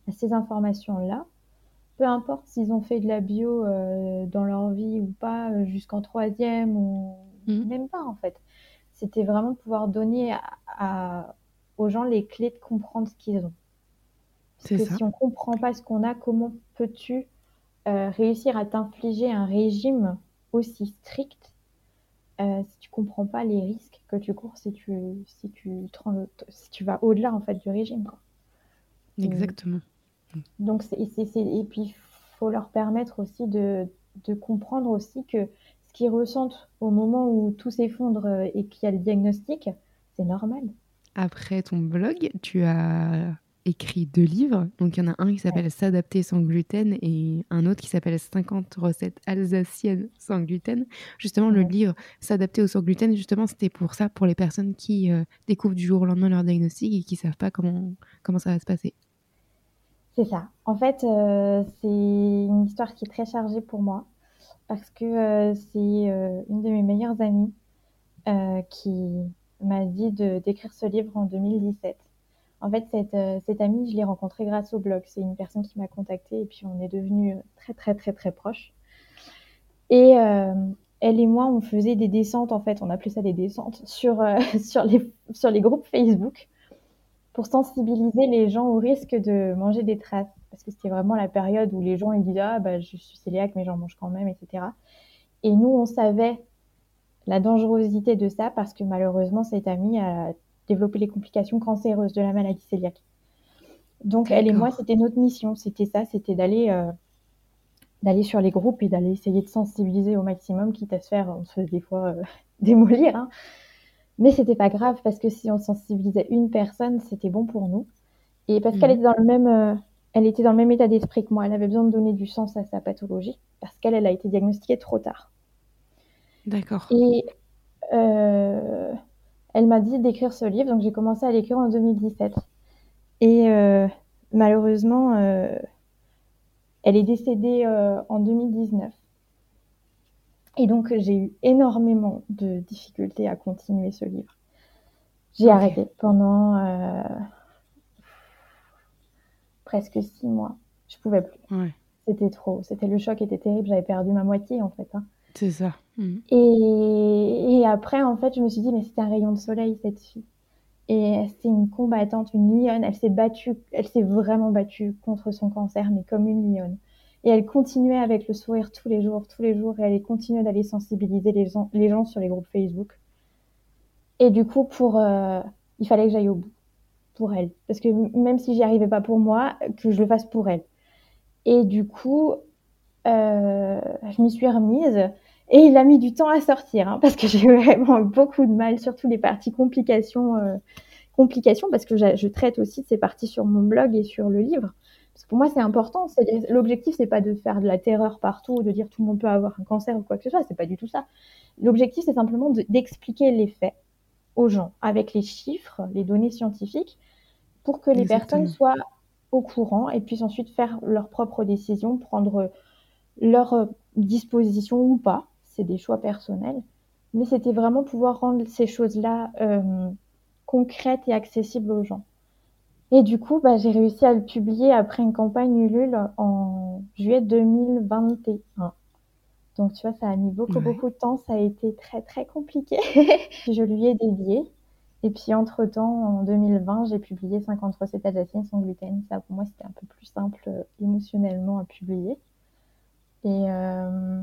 [0.07, 1.25] à ces informations-là.
[1.97, 6.01] Peu importe s'ils ont fait de la bio euh, dans leur vie ou pas, jusqu'en
[6.01, 7.15] troisième ou
[7.47, 7.63] mmh.
[7.65, 8.39] même pas, en fait.
[8.93, 10.35] C'était vraiment pouvoir donner
[10.79, 11.35] à,
[11.77, 13.53] aux gens les clés de comprendre ce qu'ils ont.
[14.57, 17.27] Parce que si on comprend pas ce qu'on a, comment peux-tu
[17.87, 20.17] euh, réussir à t'infliger un régime
[20.51, 21.53] aussi strict
[22.39, 24.93] euh, si tu comprends pas les risques que tu cours si tu
[25.25, 25.87] si tu
[26.49, 28.19] si tu vas au-delà en fait du régime quoi.
[29.17, 29.79] Exactement.
[30.59, 31.95] Donc, c'est, et puis, il
[32.37, 33.87] faut leur permettre aussi de,
[34.25, 35.45] de comprendre aussi que
[35.87, 39.69] ce qu'ils ressentent au moment où tout s'effondre euh, et qu'il y a le diagnostic,
[40.15, 40.63] c'est normal.
[41.15, 43.35] Après ton blog, tu as
[43.67, 44.67] écrit deux livres.
[44.77, 47.87] Donc, il y en a un qui s'appelle S'adapter sans gluten et un autre qui
[47.87, 50.85] s'appelle 50 recettes alsaciennes sans gluten.
[51.17, 55.11] Justement, le livre S'adapter au sans gluten, justement, c'était pour ça, pour les personnes qui
[55.11, 58.39] euh, découvrent du jour au lendemain leur diagnostic et qui ne savent pas comment, comment
[58.39, 58.93] ça va se passer.
[60.15, 60.49] C'est ça.
[60.65, 64.05] En fait, euh, c'est une histoire qui est très chargée pour moi
[64.67, 67.53] parce que euh, c'est une de mes meilleures amies
[68.69, 68.91] qui
[69.61, 71.95] m'a dit de d'écrire ce livre en 2017.
[72.59, 75.03] En fait, cette, euh, cette amie, je l'ai rencontrée grâce au blog.
[75.05, 78.31] C'est une personne qui m'a contactée et puis on est devenus très, très, très, très
[78.31, 78.73] proches.
[79.89, 80.53] Et euh,
[80.99, 84.21] elle et moi, on faisait des descentes, en fait, on appelait ça des descentes, sur,
[84.21, 86.47] euh, sur, les, sur les groupes Facebook
[87.33, 90.27] pour sensibiliser les gens au risque de manger des traces.
[90.49, 93.19] Parce que c'était vraiment la période où les gens ils disaient Ah, bah, je suis
[93.23, 94.63] cœliaque, mais j'en mange quand même, etc.
[95.43, 96.39] Et nous, on savait
[97.27, 100.33] la dangerosité de ça parce que malheureusement, cette amie a
[100.67, 103.01] développer les complications cancéreuses de la maladie cœliaque.
[104.03, 106.91] Donc elle et moi, c'était notre mission, c'était ça, c'était d'aller euh,
[108.03, 111.35] d'aller sur les groupes et d'aller essayer de sensibiliser au maximum, quitte à se faire,
[111.35, 112.23] on se fait des fois euh,
[112.59, 113.15] démolir.
[113.15, 113.29] Hein.
[114.19, 117.87] Mais c'était pas grave parce que si on sensibilisait une personne, c'était bon pour nous.
[118.47, 119.75] Et parce qu'elle était dans le même, euh,
[120.13, 122.27] elle était dans le même état d'esprit que moi, elle avait besoin de donner du
[122.27, 125.31] sens à sa pathologie parce qu'elle, elle a été diagnostiquée trop tard.
[126.45, 126.87] D'accord.
[126.91, 127.25] Et
[129.53, 132.33] elle m'a dit d'écrire ce livre, donc j'ai commencé à l'écrire en 2017.
[133.21, 133.87] Et euh,
[134.31, 135.57] malheureusement, euh,
[136.83, 138.93] elle est décédée euh, en 2019.
[140.59, 144.35] Et donc j'ai eu énormément de difficultés à continuer ce livre.
[145.33, 147.03] J'ai arrêté pendant
[149.65, 150.55] presque six mois.
[150.87, 151.73] Je pouvais plus.
[152.07, 152.63] C'était trop.
[152.63, 153.67] C'était le choc était terrible.
[153.67, 154.87] J'avais perdu ma moitié en fait.
[154.95, 155.03] Hein.
[155.37, 155.75] C'est ça.
[155.99, 156.15] Mmh.
[156.31, 159.99] Et, après, en fait, je me suis dit, mais c'était un rayon de soleil, cette
[159.99, 160.25] fille.
[160.89, 162.83] Et c'est une combattante, une lionne.
[162.83, 166.77] Elle s'est battue, elle s'est vraiment battue contre son cancer, mais comme une lionne.
[167.23, 170.41] Et elle continuait avec le sourire tous les jours, tous les jours, et elle continuait
[170.41, 172.97] d'aller sensibiliser les gens, les gens sur les groupes Facebook.
[174.17, 175.41] Et du coup, pour, euh,
[175.77, 176.51] il fallait que j'aille au bout
[177.13, 180.25] pour elle, parce que même si j'y arrivais pas pour moi, que je le fasse
[180.25, 180.63] pour elle.
[181.45, 182.33] Et du coup,
[183.05, 185.11] euh, je m'y suis remise.
[185.49, 188.51] Et il a mis du temps à sortir, hein, parce que j'ai vraiment beaucoup de
[188.51, 190.55] mal, surtout les parties complications, euh,
[191.15, 194.39] complications, parce que je traite aussi de ces parties sur mon blog et sur le
[194.39, 194.73] livre.
[195.13, 196.05] Parce que pour moi, c'est important.
[196.49, 199.27] L'objectif, c'est pas de faire de la terreur partout, de dire tout le monde peut
[199.27, 200.43] avoir un cancer ou quoi que ce soit.
[200.47, 201.07] C'est pas du tout ça.
[201.59, 203.73] L'objectif, c'est simplement d'expliquer les faits
[204.35, 206.99] aux gens avec les chiffres, les données scientifiques,
[207.63, 208.75] pour que les personnes soient
[209.31, 212.51] au courant et puissent ensuite faire leurs propres décisions, prendre
[213.19, 215.25] leur disposition ou pas
[215.57, 216.61] c'est des choix personnels.
[217.13, 219.89] Mais c'était vraiment pouvoir rendre ces choses-là euh,
[220.45, 222.05] concrètes et accessibles aux gens.
[222.91, 227.21] Et du coup, bah, j'ai réussi à le publier après une campagne Ulule en juillet
[227.21, 228.73] 2021.
[229.57, 231.17] Donc, tu vois, ça a mis beaucoup, beaucoup de temps.
[231.17, 232.77] Ça a été très, très compliqué.
[233.45, 234.43] je lui ai dédié.
[235.03, 239.03] Et puis, entre-temps, en 2020, j'ai publié 50 recettes alsaciennes sans gluten.
[239.09, 242.17] Ça, pour moi, c'était un peu plus simple euh, émotionnellement à publier.
[243.23, 244.21] Et, euh,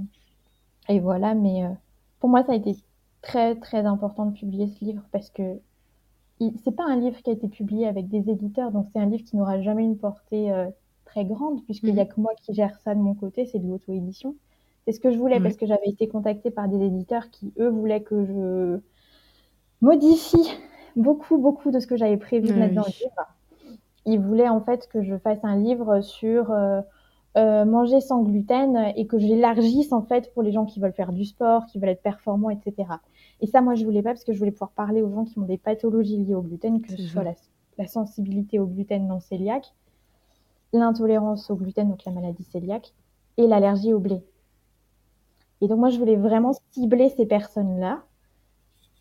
[0.88, 1.68] et voilà, mais euh,
[2.20, 2.76] pour moi, ça a été
[3.22, 5.58] très, très important de publier ce livre parce que
[6.62, 9.24] c'est pas un livre qui a été publié avec des éditeurs, donc c'est un livre
[9.24, 10.68] qui n'aura jamais une portée euh,
[11.04, 12.08] très grande puisqu'il n'y a mmh.
[12.08, 14.34] que moi qui gère ça de mon côté, c'est de l'auto-édition.
[14.84, 17.70] C'est ce que je voulais parce que j'avais été contactée par des éditeurs qui, eux,
[17.70, 18.80] voulaient que je
[19.80, 20.50] modifie
[20.94, 23.78] beaucoup, beaucoup de ce que j'avais prévu de mettre dans le livre.
[24.04, 26.82] Ils voulaient en fait que je fasse un livre sur euh,
[27.36, 31.12] euh, manger sans gluten et que j'élargisse en fait pour les gens qui veulent faire
[31.12, 32.88] du sport, qui veulent être performants, etc.
[33.40, 35.38] Et ça, moi, je voulais pas parce que je voulais pouvoir parler aux gens qui
[35.38, 39.74] ont des pathologies liées au gluten, que ce soit la, sensibilité au gluten non cœliaque,
[40.72, 42.92] l'intolérance au gluten, donc la maladie cœliaque,
[43.36, 44.22] et l'allergie au blé.
[45.60, 48.02] Et donc moi, je voulais vraiment cibler ces personnes-là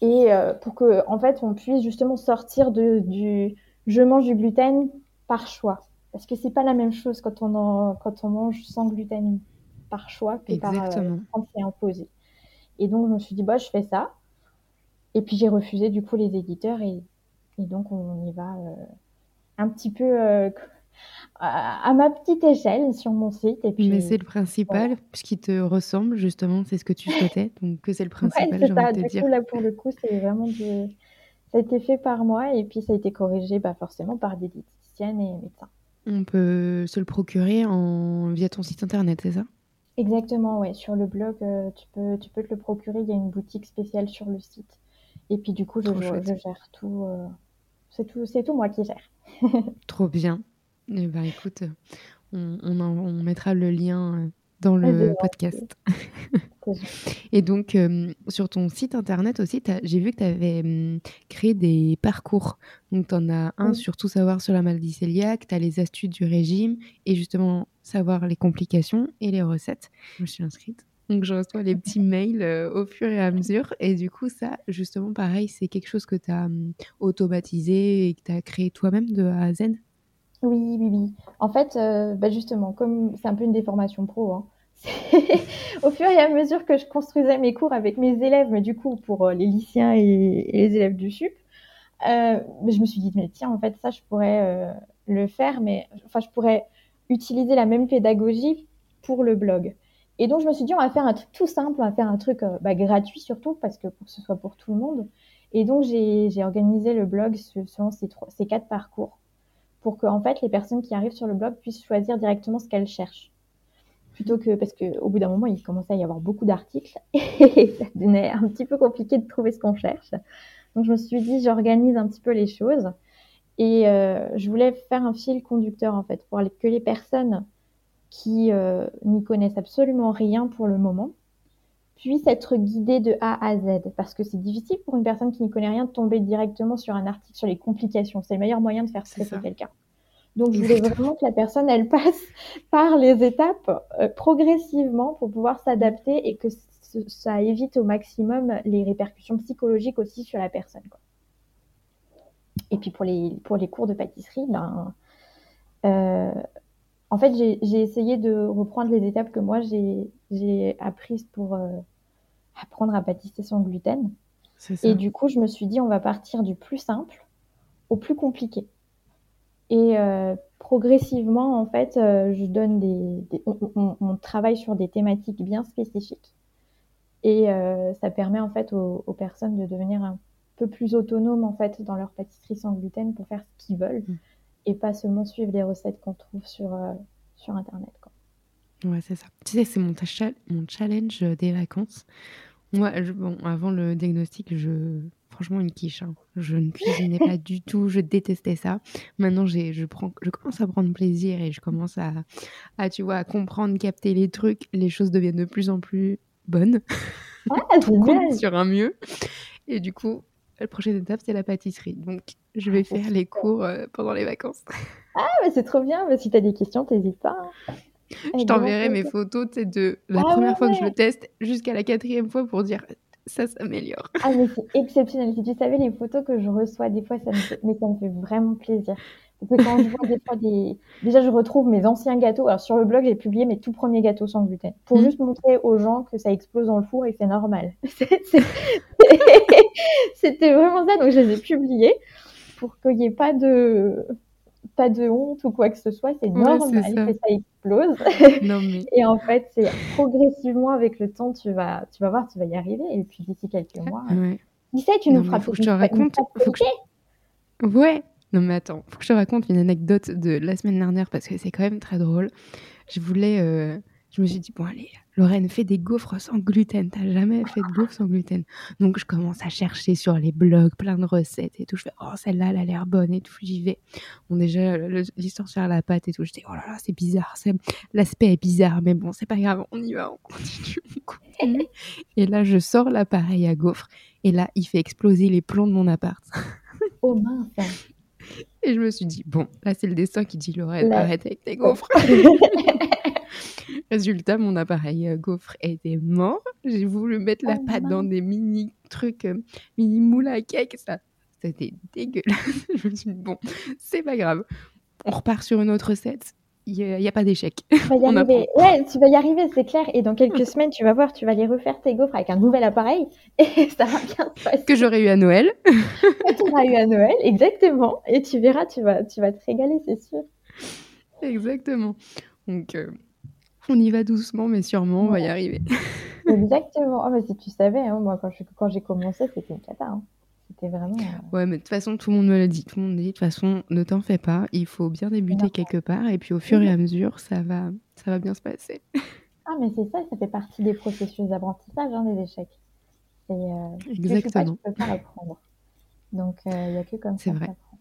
[0.01, 4.35] et euh, pour que, en fait, on puisse justement sortir de, du je mange du
[4.35, 4.89] gluten
[5.27, 5.81] par choix.
[6.13, 9.39] Parce que c'est pas la même chose quand on, quand on mange sans gluten
[9.89, 12.07] par choix que par euh, quand c'est imposé.
[12.77, 14.13] Et donc, je me suis dit, bah, je fais ça.
[15.15, 16.81] Et puis, j'ai refusé, du coup, les éditeurs.
[16.81, 17.01] Et,
[17.57, 18.75] et donc, on y va euh,
[19.57, 20.51] un petit peu euh,
[21.39, 23.65] à, ma petite échelle sur mon site.
[23.65, 27.51] Et puis, Mais c'est le principal, puisqu'il te ressemble, justement, c'est ce que tu souhaitais.
[27.63, 28.91] Donc, c'est le principal, ouais, c'est ça.
[28.91, 30.95] Du coup, là, pour le coup, c'est vraiment du...
[31.51, 34.37] Ça a été fait par moi et puis ça a été corrigé bah, forcément par
[34.37, 35.69] des diététiciennes et médecins.
[36.05, 38.31] On peut se le procurer en...
[38.33, 39.45] via ton site internet, c'est ça?
[39.97, 40.73] Exactement, ouais.
[40.73, 42.99] Sur le blog, euh, tu peux, tu peux te le procurer.
[43.01, 44.79] Il y a une boutique spéciale sur le site.
[45.29, 47.05] Et puis du coup, je, je- gère tout.
[47.05, 47.27] euh,
[47.91, 49.11] c'est tout, c'est tout moi qui gère.
[49.87, 50.43] Trop bien.
[50.89, 51.63] Eh ben, écoute,
[52.33, 54.29] on, on, en- on mettra le lien euh,
[54.63, 55.75] dans Ah, le podcast.
[57.31, 61.97] Et donc, euh, sur ton site internet aussi, j'ai vu que tu avais créé des
[62.01, 62.57] parcours.
[62.91, 65.79] Donc, tu en as un sur tout savoir sur la maladie cœliaque, tu as les
[65.79, 69.91] astuces du régime et justement savoir les complications et les recettes.
[70.19, 70.85] Je suis inscrite.
[71.09, 73.73] Donc, je reçois les petits mails euh, au fur et à mesure.
[73.79, 76.47] Et du coup, ça, justement, pareil, c'est quelque chose que tu as
[76.99, 79.63] automatisé et que tu as créé toi-même de A à Z?
[80.41, 81.15] Oui, oui, oui.
[81.39, 84.52] En fait, euh, bah justement, comme c'est un peu une déformation pro, hein,
[85.83, 88.75] au fur et à mesure que je construisais mes cours avec mes élèves, mais du
[88.75, 91.33] coup pour euh, les lycéens et, les élèves du SUP,
[92.07, 94.73] euh, je me suis dit, mais tiens, en fait, ça, je pourrais euh,
[95.07, 96.65] le faire, mais enfin, je pourrais
[97.09, 98.67] utiliser la même pédagogie
[99.03, 99.75] pour le blog.
[100.19, 101.91] Et donc, je me suis dit, on va faire un truc tout simple, on va
[101.91, 104.79] faire un truc bah, gratuit surtout, parce que pour que ce soit pour tout le
[104.79, 105.07] monde.
[105.53, 109.19] Et donc, j'ai organisé le blog se- selon ces, ces quatre parcours
[109.81, 112.67] pour que en fait les personnes qui arrivent sur le blog puissent choisir directement ce
[112.67, 113.32] qu'elles cherchent
[114.13, 116.97] plutôt que parce que au bout d'un moment il commençait à y avoir beaucoup d'articles
[117.13, 120.11] et ça devenait un petit peu compliqué de trouver ce qu'on cherche.
[120.75, 122.91] Donc je me suis dit j'organise un petit peu les choses
[123.57, 127.45] et euh, je voulais faire un fil conducteur en fait pour que les personnes
[128.09, 131.11] qui euh, n'y connaissent absolument rien pour le moment
[131.95, 133.91] puissent être guidées de A à Z.
[133.95, 136.95] Parce que c'est difficile pour une personne qui n'y connaît rien de tomber directement sur
[136.95, 138.21] un article sur les complications.
[138.21, 139.69] C'est le meilleur moyen de faire stresser quelqu'un
[140.35, 142.21] donc, je voulais vraiment que la personne, elle passe
[142.71, 146.47] par les étapes euh, progressivement pour pouvoir s'adapter et que
[147.07, 150.83] ça évite au maximum les répercussions psychologiques aussi sur la personne.
[150.89, 150.99] Quoi.
[152.71, 154.93] Et puis pour les, pour les cours de pâtisserie, ben,
[155.85, 156.31] euh,
[157.09, 161.55] en fait, j'ai j'ai essayé de reprendre les étapes que moi j'ai j'ai apprises pour
[161.55, 161.67] euh,
[162.59, 164.11] apprendre à pâtisser sans gluten.
[164.83, 167.25] Et du coup, je me suis dit, on va partir du plus simple
[167.89, 168.65] au plus compliqué.
[169.73, 174.75] Et euh, progressivement, en fait, euh, je donne des, des- on, on- on travaille sur
[174.75, 176.33] des thématiques bien spécifiques.
[177.23, 180.19] Et euh, ça permet en fait aux, aux personnes de devenir un
[180.57, 184.03] peu plus autonomes en fait dans leur pâtisserie sans gluten pour faire ce qu'ils veulent
[184.07, 184.15] Mm.
[184.67, 186.73] et pas seulement suivre les recettes qu'on trouve sur
[187.35, 187.89] sur internet.
[188.01, 188.11] Quoi.
[188.91, 189.25] Ouais, c'est ça.
[189.45, 189.93] Tu sais, c'est mon,
[190.69, 192.05] challenge des vacances.
[192.73, 194.99] Moi, je- bon, avant le diagnostic, je
[195.33, 196.01] franchement une quiche.
[196.03, 196.15] hein.
[196.35, 198.79] Je ne cuisinais pas du tout, je détestais ça.
[199.17, 202.13] Maintenant, j'ai, je prends, je commence à prendre plaisir et je commence à,
[202.77, 204.63] à, tu vois, à comprendre, capter les trucs.
[204.73, 206.79] Les choses deviennent de plus en plus bonnes.
[207.49, 208.95] Ah, compte sur un mieux.
[209.67, 210.23] Et du coup,
[210.59, 211.95] la prochaine étape, c'est la pâtisserie.
[211.95, 212.21] Donc,
[212.55, 213.41] je vais Ah, faire les super.
[213.41, 214.63] cours euh, pendant les vacances.
[215.15, 216.07] Ah, mais c'est trop bien.
[216.09, 217.35] Mais si tu as des questions, t'hésites pas.
[217.69, 217.75] hein.
[218.37, 221.83] Je t'enverrai mes photos de la Ah première fois que je le teste jusqu'à la
[221.83, 222.85] quatrième fois pour dire
[223.27, 224.11] ça s'améliore.
[224.21, 225.33] Ah, mais c'est exceptionnel.
[225.33, 227.87] Si tu savais les photos que je reçois, des fois, ça me fait, mais ça
[227.87, 228.95] me fait vraiment plaisir.
[229.39, 230.77] Parce que quand je vois des fois des.
[231.01, 232.47] Déjà, je retrouve mes anciens gâteaux.
[232.47, 234.73] Alors, sur le blog, j'ai publié mes tout premiers gâteaux sans gluten.
[234.85, 235.03] Pour Mhm.
[235.03, 237.73] juste montrer aux gens que ça explose dans le four et que c'est normal.
[240.15, 240.97] C'était vraiment ça.
[240.97, 241.93] Donc, je les ai publiés
[242.57, 244.05] pour qu'il n'y ait pas de.
[244.75, 246.13] Pas de honte ou quoi que ce soit.
[246.21, 247.05] C'est Ouais, normal ça.
[247.05, 247.97] que ça explose.
[248.41, 252.27] Non mais Et en fait, c'est progressivement avec le temps, tu vas, tu vas voir,
[252.27, 252.83] tu vas y arriver.
[252.91, 254.39] Et puis d'ici quelques mois, ouais.
[254.73, 258.03] qui sait, tu Non, nous feras faut que je te raconte, faut que je- Ouais.
[258.33, 261.27] Non mais attends, faut que je te raconte une anecdote de la semaine dernière parce
[261.27, 262.29] que c'est quand même très drôle.
[262.91, 263.77] Je voulais, euh,
[264.15, 266.89] je me suis dit bon allez, Lorraine fais des gaufres sans gluten.
[266.91, 268.43] T'as jamais fait de gaufres sans gluten.
[268.79, 271.77] Donc je commence à chercher sur les blogs plein de recettes et tout.
[271.77, 273.33] Je fais oh celle-là elle a l'air bonne et tout.
[273.41, 273.79] J'y vais.
[274.29, 274.77] Bon déjà
[275.17, 276.23] l'histoire sur la pâte et tout.
[276.25, 277.33] Je dis oh là là c'est bizarre,
[277.93, 281.65] l'aspect est bizarre mais bon c'est pas grave, on y va, on continue, on continue.
[282.15, 283.87] et là je sors l'appareil à gaufres
[284.23, 286.23] et là il fait exploser les plombs de mon appart.
[287.01, 287.87] Oh mince.
[288.61, 291.25] Et je me suis dit, bon, là, c'est le destin qui dit, Lorraine, Là- arrête
[291.25, 291.89] avec tes gaufres.
[293.91, 296.43] Résultat, mon appareil euh, gaufre était mort.
[296.63, 299.35] J'ai voulu mettre la Oh pâte dans des mini trucs, euh,
[299.77, 300.77] mini moules à cake.
[300.77, 300.99] Ça,
[301.41, 302.65] c'était dégueulasse.
[302.75, 303.37] je me suis dit, bon,
[303.77, 304.43] c'est pas grave.
[305.05, 306.33] On repart sur une autre recette.
[306.65, 307.55] Il n'y a, pas d'échec.
[307.69, 308.47] Tu vas y On arriver.
[308.55, 309.83] Ouais, tu vas y arriver, c'est clair.
[309.93, 312.37] Et dans quelques semaines, tu vas voir, tu vas aller refaire tes gaufres avec un
[312.37, 313.05] nouvel appareil.
[313.37, 314.63] Et ça va bien se passer.
[314.63, 315.51] que j'aurais eu à Noël.
[315.65, 318.01] Que tu auras eu à Noël, exactement.
[318.07, 320.23] Et tu verras, tu vas, tu vas te régaler, c'est sûr.
[321.21, 321.95] Exactement.
[322.47, 322.91] Donc, euh,
[323.69, 325.61] on y va doucement, mais sûrement, on va y arriver.
[326.27, 327.09] Exactement.
[327.09, 329.85] Mais si tu savais, hein, moi, quand je- quand j'ai commencé, c'était une cata.
[329.85, 330.01] hein.
[330.49, 330.95] C'était vraiment.
[330.97, 332.63] euh, Ouais, mais de toute façon, tout le monde me l'a dit.
[332.65, 334.45] Tout le monde dit, de toute façon, ne t'en fais pas.
[334.51, 336.07] Il faut bien débuter quelque part.
[336.09, 338.81] Et puis, au fur et à mesure, ça va, ça va bien se passer.
[339.45, 342.47] Ah, mais c'est ça, ça fait partie des processus d'apprentissage, hein, des échecs.
[343.27, 344.55] C'est, euh, Exactement.
[344.55, 345.37] tu peux pas apprendre.
[346.13, 347.47] Donc, euh, il n'y a que comme C'est ça vrai.
[347.47, 347.77] qu'on apprend.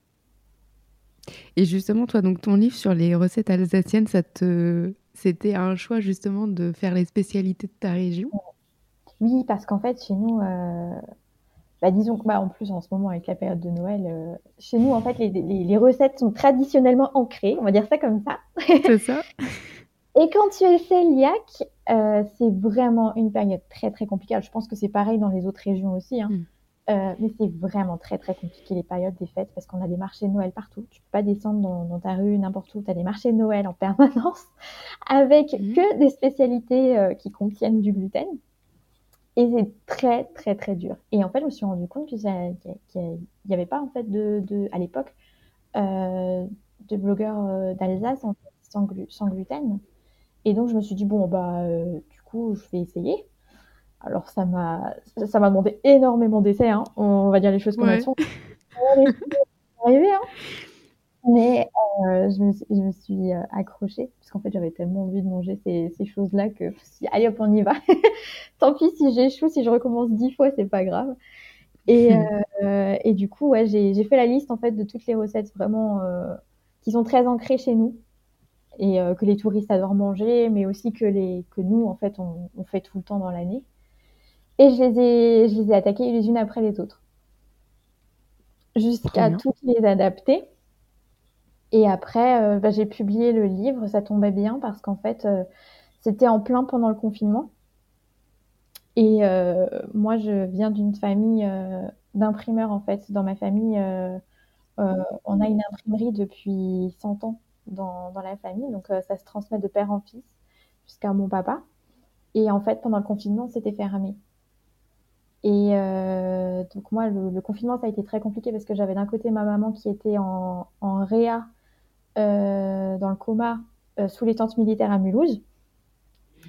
[1.54, 4.92] Et justement, toi, donc ton livre sur les recettes alsaciennes, ça te...
[5.22, 8.30] c'était un choix justement de faire les spécialités de ta région?
[9.20, 10.94] Oui, parce qu'en fait, chez nous, euh,
[11.80, 14.34] bah, disons que bah, en plus, en ce moment, avec la période de Noël, euh,
[14.58, 17.98] chez nous, en fait, les, les- les recettes sont traditionnellement ancrées, on va dire ça
[17.98, 18.38] comme ça.
[18.58, 19.22] C'est ça
[20.20, 24.34] Et quand tu es cœliaque, euh, c'est vraiment une période très très compliquée.
[24.34, 26.28] Alors, Je pense que c'est pareil dans les autres régions aussi, hein.
[26.30, 26.44] Mm.
[26.90, 29.96] Euh, mais c'est vraiment très très compliqué les périodes des fêtes parce qu'on a des
[29.96, 30.86] marchés de Noël partout.
[30.90, 32.82] Tu peux pas descendre dans, dans ta rue n'importe où.
[32.82, 34.44] Tu as des marchés de Noël en permanence
[35.06, 35.74] avec Mhm.
[35.74, 38.26] que des spécialités euh, qui contiennent du gluten.
[39.36, 40.96] Et c'est très très très dur.
[41.10, 42.16] Et en fait, je me suis rendu compte que
[42.88, 45.14] qu'il n'y avait pas en fait de, de à l'époque
[45.76, 46.46] euh,
[46.80, 49.80] de blogueurs euh, d'Alsace en fait, sans, glu- sans gluten.
[50.46, 53.16] Et donc, je me suis dit, bon, bah, euh, du coup, je vais essayer.
[54.04, 54.94] Alors, ça m'a,
[55.26, 56.84] ça m'a demandé énormément d'essais, hein.
[56.96, 58.16] On va dire les choses comme elles sont.
[59.84, 60.20] Arrivé, hein.
[61.24, 61.68] Mais
[62.08, 65.22] euh, je, me, suis- je me suis euh, accrochée, parce qu'en fait, j'avais tellement envie
[65.22, 67.74] de manger ces, ces choses-là que dit, allez hop, on y va.
[68.58, 71.14] Tant pis si j'échoue, si je recommence dix fois, c'est pas grave.
[71.88, 72.14] Et,
[72.62, 75.52] euh, et du coup, ouais, j'ai fait la liste en fait de toutes les recettes
[75.56, 76.34] vraiment euh,
[76.82, 77.96] qui sont très ancrées chez nous
[78.78, 82.18] et euh, que les touristes adorent manger, mais aussi que les que nous en fait
[82.20, 83.64] on, on fait tout le temps dans l'année.
[84.58, 87.02] Et je les ai je les ai attaquées les unes après les autres
[88.76, 90.44] jusqu'à toutes les adapter.
[91.72, 95.42] Et après, euh, bah, j'ai publié le livre, ça tombait bien parce qu'en fait, euh,
[96.02, 97.50] c'était en plein pendant le confinement.
[98.96, 101.48] Et euh, moi, je viens d'une famille
[102.14, 103.10] d'imprimeurs, en fait.
[103.12, 103.78] Dans ma famille,
[104.78, 108.70] on a une imprimerie depuis 100 ans dans, dans la famille.
[108.70, 110.24] Donc, ça se transmet de père en fils
[110.86, 111.62] jusqu'à mon papa.
[112.34, 114.16] Et en fait, pendant le confinement, c'était fermé.
[115.44, 118.94] Et euh, donc, moi, le, le confinement, ça a été très compliqué parce que j'avais
[118.94, 121.46] d'un côté ma maman qui était en, en réa
[122.18, 123.60] euh, dans le coma
[123.98, 125.40] euh, sous les tentes militaires à Mulhouse.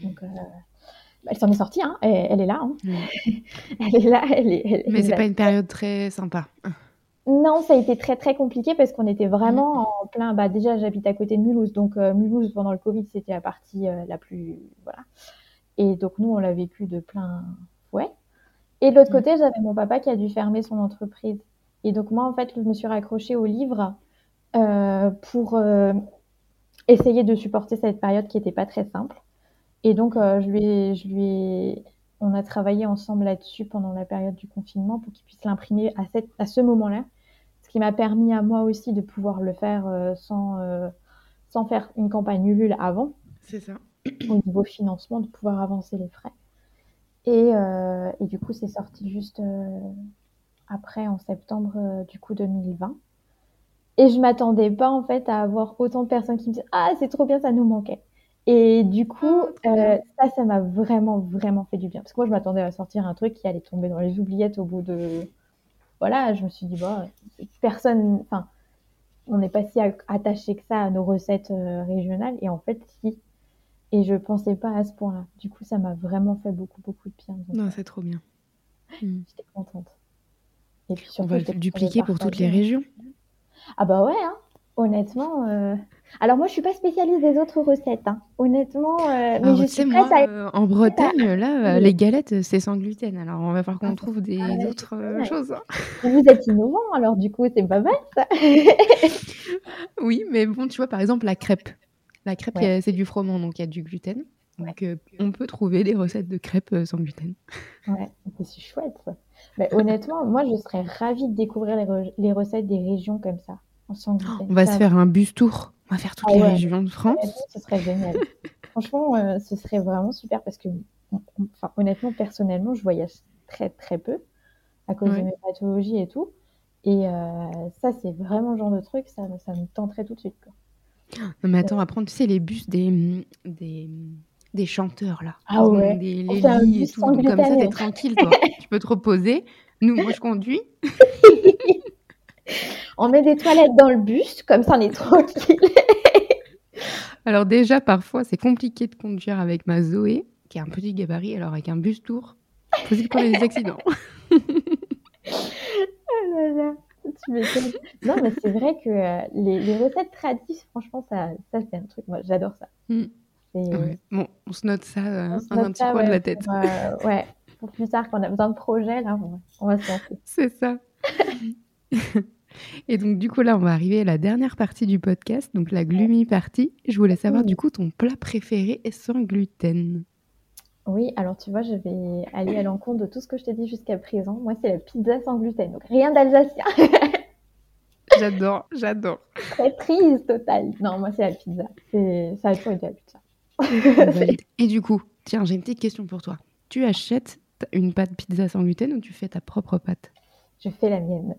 [0.03, 0.27] Donc, euh,
[1.27, 1.97] elle s'en est sortie, hein.
[2.01, 2.59] elle, elle est là.
[2.61, 2.75] hein.
[3.79, 4.61] Elle est là, elle est.
[4.65, 6.47] elle- Mais c'est pas une période très sympa.
[7.25, 10.33] Non, ça a été très très compliqué parce qu'on était vraiment en plein.
[10.33, 13.39] Bah déjà, j'habite à côté de Mulhouse, donc euh, Mulhouse pendant le Covid, c'était la
[13.39, 14.99] partie euh, la plus voilà.
[15.77, 17.43] Et donc nous, on l'a vécu de plein
[17.89, 18.09] fouet.
[18.83, 19.17] Et de l'autre Mhm.
[19.19, 21.41] côté, j'avais mon papa qui a dû fermer son entreprise.
[21.85, 23.95] Et donc moi, en fait, je me suis raccrochée au livre
[24.55, 25.93] euh, pour euh,
[26.87, 29.21] essayer de supporter cette période qui n'était pas très simple.
[29.83, 31.85] Et donc, euh, je lui ai, je lui ai-
[32.21, 36.05] on a travaillé ensemble là-dessus pendant la période du confinement pour qu'il puisse l'imprimer à,
[36.13, 37.05] cette, à ce moment-là.
[37.63, 39.85] Ce qui m'a permis à moi aussi de pouvoir le faire
[40.17, 40.57] sans,
[41.49, 43.77] sans faire une campagne Ulule avant, C'est ça.
[44.27, 46.33] au niveau financement, de pouvoir avancer les frais.
[48.23, 49.79] Et, du coup, c'est sorti juste euh,
[50.67, 52.95] après, en septembre euh, du coup 2020.
[53.97, 56.91] Et je m'attendais pas en fait à avoir autant de personnes qui me disent Ah,
[56.99, 58.01] c'est trop bien, ça nous manquait.
[58.45, 62.01] Et du coup, Ah, euh, ça, ça m'a vraiment, vraiment fait du bien.
[62.01, 64.57] Parce que moi, je m'attendais à sortir un truc qui allait tomber dans les oubliettes
[64.57, 65.29] au bout de.
[65.99, 67.05] Voilà, je me suis dit, bah,
[67.61, 68.19] personne.
[68.21, 68.47] Enfin,
[69.27, 72.37] on n'est pas si attaché que ça à nos recettes euh, régionales.
[72.41, 73.17] Et en fait, si.
[73.93, 75.25] Et je pensais pas à ce point-là.
[75.39, 77.35] Du coup, ça m'a vraiment fait beaucoup, beaucoup de bien.
[77.47, 78.19] Donc, Non, euh, c'est trop bien.
[79.01, 79.21] Mm.
[79.27, 79.87] j'étais contente.
[80.89, 82.83] Et puis On va le dupliquer pour toutes les régions.
[83.77, 84.33] Ah bah ouais, hein.
[84.75, 85.47] Honnêtement.
[85.47, 85.75] euh,
[86.19, 88.07] Alors moi, je suis pas spécialiste des autres recettes.
[88.07, 88.19] hein.
[88.37, 90.27] Honnêtement, euh, mais Alors, je sais, moi, à.
[90.27, 91.81] euh, en Bretagne, là, Oui.
[91.83, 93.17] les galettes, c'est sans gluten.
[93.17, 94.95] Alors, on va falloir qu'on Ah, trouve des ah ouais, autres
[95.29, 95.51] choses.
[95.53, 95.61] hein.
[96.03, 98.27] Vous êtes innovant, alors du coup, c'est pas mal ça.
[100.01, 101.69] Oui, mais bon, tu vois, par exemple, la crêpe.
[102.25, 102.79] La crêpe, Ouais.
[102.81, 104.23] c'est du froment, donc il y a du gluten.
[104.59, 107.33] Donc, euh, on peut trouver des recettes de crêpes euh, sans gluten.
[107.87, 108.11] Ouais,
[108.43, 108.95] c'est chouette.
[109.57, 113.39] Mais honnêtement, moi, je serais ravie de découvrir les, re- les recettes des régions comme
[113.39, 113.59] ça,
[113.89, 114.47] en sans gluten.
[114.49, 115.73] On va Ça, se faire un bus tour.
[115.89, 116.49] On va faire toutes Ah les ouais.
[116.51, 117.17] régions de France.
[117.49, 118.15] ce serait génial.
[118.71, 120.69] Franchement, euh, ce serait vraiment super parce que,
[121.11, 123.11] enfin, honnêtement, personnellement, je voyage
[123.47, 124.19] très très peu
[124.87, 126.31] à cause de mes pathologies et tout.
[126.85, 130.13] Et euh, ça, c'est vraiment le genre de truc, ça, me- ça me tenterait tout
[130.15, 130.35] de suite.
[130.43, 130.53] quoi.
[131.19, 133.89] Non, mais attends, on va prendre, tu sais, les bus des, des,
[134.53, 135.35] des chanteurs, là.
[135.47, 135.95] Ah ouais.
[135.95, 137.01] Des, les lits et tout.
[137.01, 138.29] Donc, comme ça, t'es tranquille, toi.
[138.61, 139.45] tu peux te reposer.
[139.81, 140.61] Nous, moi, je conduis.
[142.97, 145.59] On met des toilettes dans le bus, comme ça on est tranquille.
[147.25, 151.35] Alors, déjà, parfois, c'est compliqué de conduire avec ma Zoé, qui a un petit gabarit.
[151.35, 152.35] Alors, avec un bus tour,
[152.87, 153.77] possible qu'on ait des accidents.
[154.31, 154.37] là
[156.55, 156.73] là,
[157.25, 158.07] tu.
[158.07, 161.83] Non, mais c'est vrai que euh, les, les recettes traditionnelles, franchement, ça, ça c'est un
[161.83, 162.67] truc, moi j'adore ça.
[162.89, 163.03] Mm.
[163.53, 163.99] C'est- Ouais.
[164.11, 166.43] Bon, on se note ça euh, se un note petit ça, coin de la tête.
[166.43, 167.25] Pour, euh, ouais,
[167.59, 169.91] pour plus tard, quand on a besoin de projets, là, on va, on va se
[169.91, 170.17] lancer.
[170.23, 170.77] C'est ça.
[172.87, 175.71] Et donc, du coup, là, on va arriver à la dernière partie du podcast, donc
[175.71, 176.73] la gloomy partie.
[176.87, 177.47] Je voulais savoir, Oui.
[177.47, 180.03] du coup, ton plat préféré est sans gluten.
[180.85, 183.53] Oui, alors tu vois, je vais aller à l'encontre de tout ce que je t'ai
[183.53, 184.33] dit jusqu'à présent.
[184.33, 186.65] Moi, c'est la pizza sans gluten, donc rien d'alsacien.
[188.19, 189.19] J'adore, j'adore.
[189.51, 190.71] Très triste, total.
[190.81, 191.63] Non, moi, c'est la pizza.
[191.91, 194.11] C'est, ça a toujours été la pizza.
[194.11, 194.41] Valide.
[194.59, 196.37] Et du coup, tiens, j'ai une petite question pour toi.
[196.69, 197.39] Tu achètes
[197.71, 200.11] une pâte pizza sans gluten ou tu fais ta propre pâte?
[200.63, 201.35] Je fais la mienne.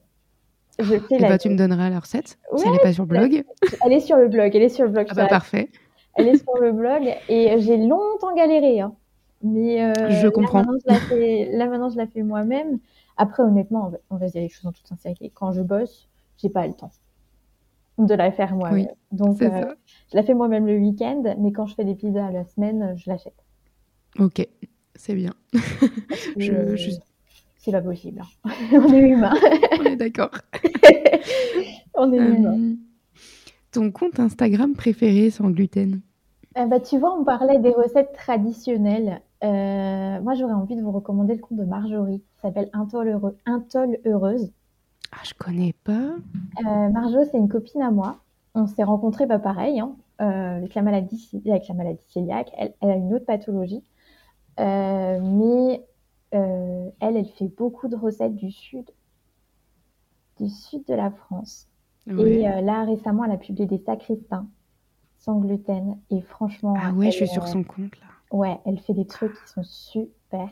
[0.80, 3.04] Je fais Et la bah, tu me donneras la recette si elle n'est pas sur
[3.04, 3.44] le blog.
[3.84, 5.06] Elle est sur le blog, elle est sur le blog.
[5.10, 5.70] Ah bah, parfait.
[6.16, 8.80] Elle est sur le blog et j'ai longtemps galéré.
[8.80, 8.94] hein.
[9.44, 10.58] Mais euh, Je là, comprends.
[10.58, 12.78] maintenant, je la fais, là, maintenant, je la fais moi-même.
[13.16, 15.30] Après, honnêtement, on va, on va dire les choses en toute sincérité.
[15.34, 16.90] Quand je bosse, j'ai pas le temps
[17.98, 18.88] de la faire moi-même.
[19.12, 19.74] Donc, euh,
[20.10, 22.94] je la fais moi-même le week-end, mais quand je fais des pizzas à la semaine,
[22.96, 23.36] je l'achète.
[24.18, 24.44] Ok,
[24.96, 25.34] c'est bien.
[26.36, 26.90] Je- euh, je-
[27.58, 28.20] C'est pas possible.
[28.44, 28.50] hein.
[28.72, 29.34] on est humain.
[29.78, 30.30] On est d'accord.
[31.94, 32.58] on est humain.
[32.58, 32.74] Euh,
[33.70, 36.00] ton compte Instagram préféré sans gluten?
[36.58, 39.20] Euh, bah, tu vois, on parlait des recettes traditionnelles.
[39.44, 43.36] Euh, moi, j'aurais envie de vous recommander le compte de Marjorie, qui s'appelle Intol Heureux-
[44.06, 44.50] Heureuse.
[45.12, 46.14] Ah, je connais pas.
[46.66, 48.16] Euh, Marjo, c'est une copine à moi.
[48.54, 52.50] On s'est rencontrés, pas pareil, hein, euh, avec la maladie, avec la maladie cœliaque.
[52.56, 53.82] Elle, elle a une autre pathologie,
[54.58, 55.84] mais
[56.30, 58.86] elle, elle fait beaucoup de recettes du sud,
[60.40, 61.68] du sud de la France.
[62.06, 64.46] Et là, récemment, elle a publié des sacristains
[65.18, 65.96] sans gluten.
[66.10, 68.06] Et franchement, Ah ouais, je suis sur son compte là.
[68.34, 70.48] Ouais, elle fait des trucs qui sont super.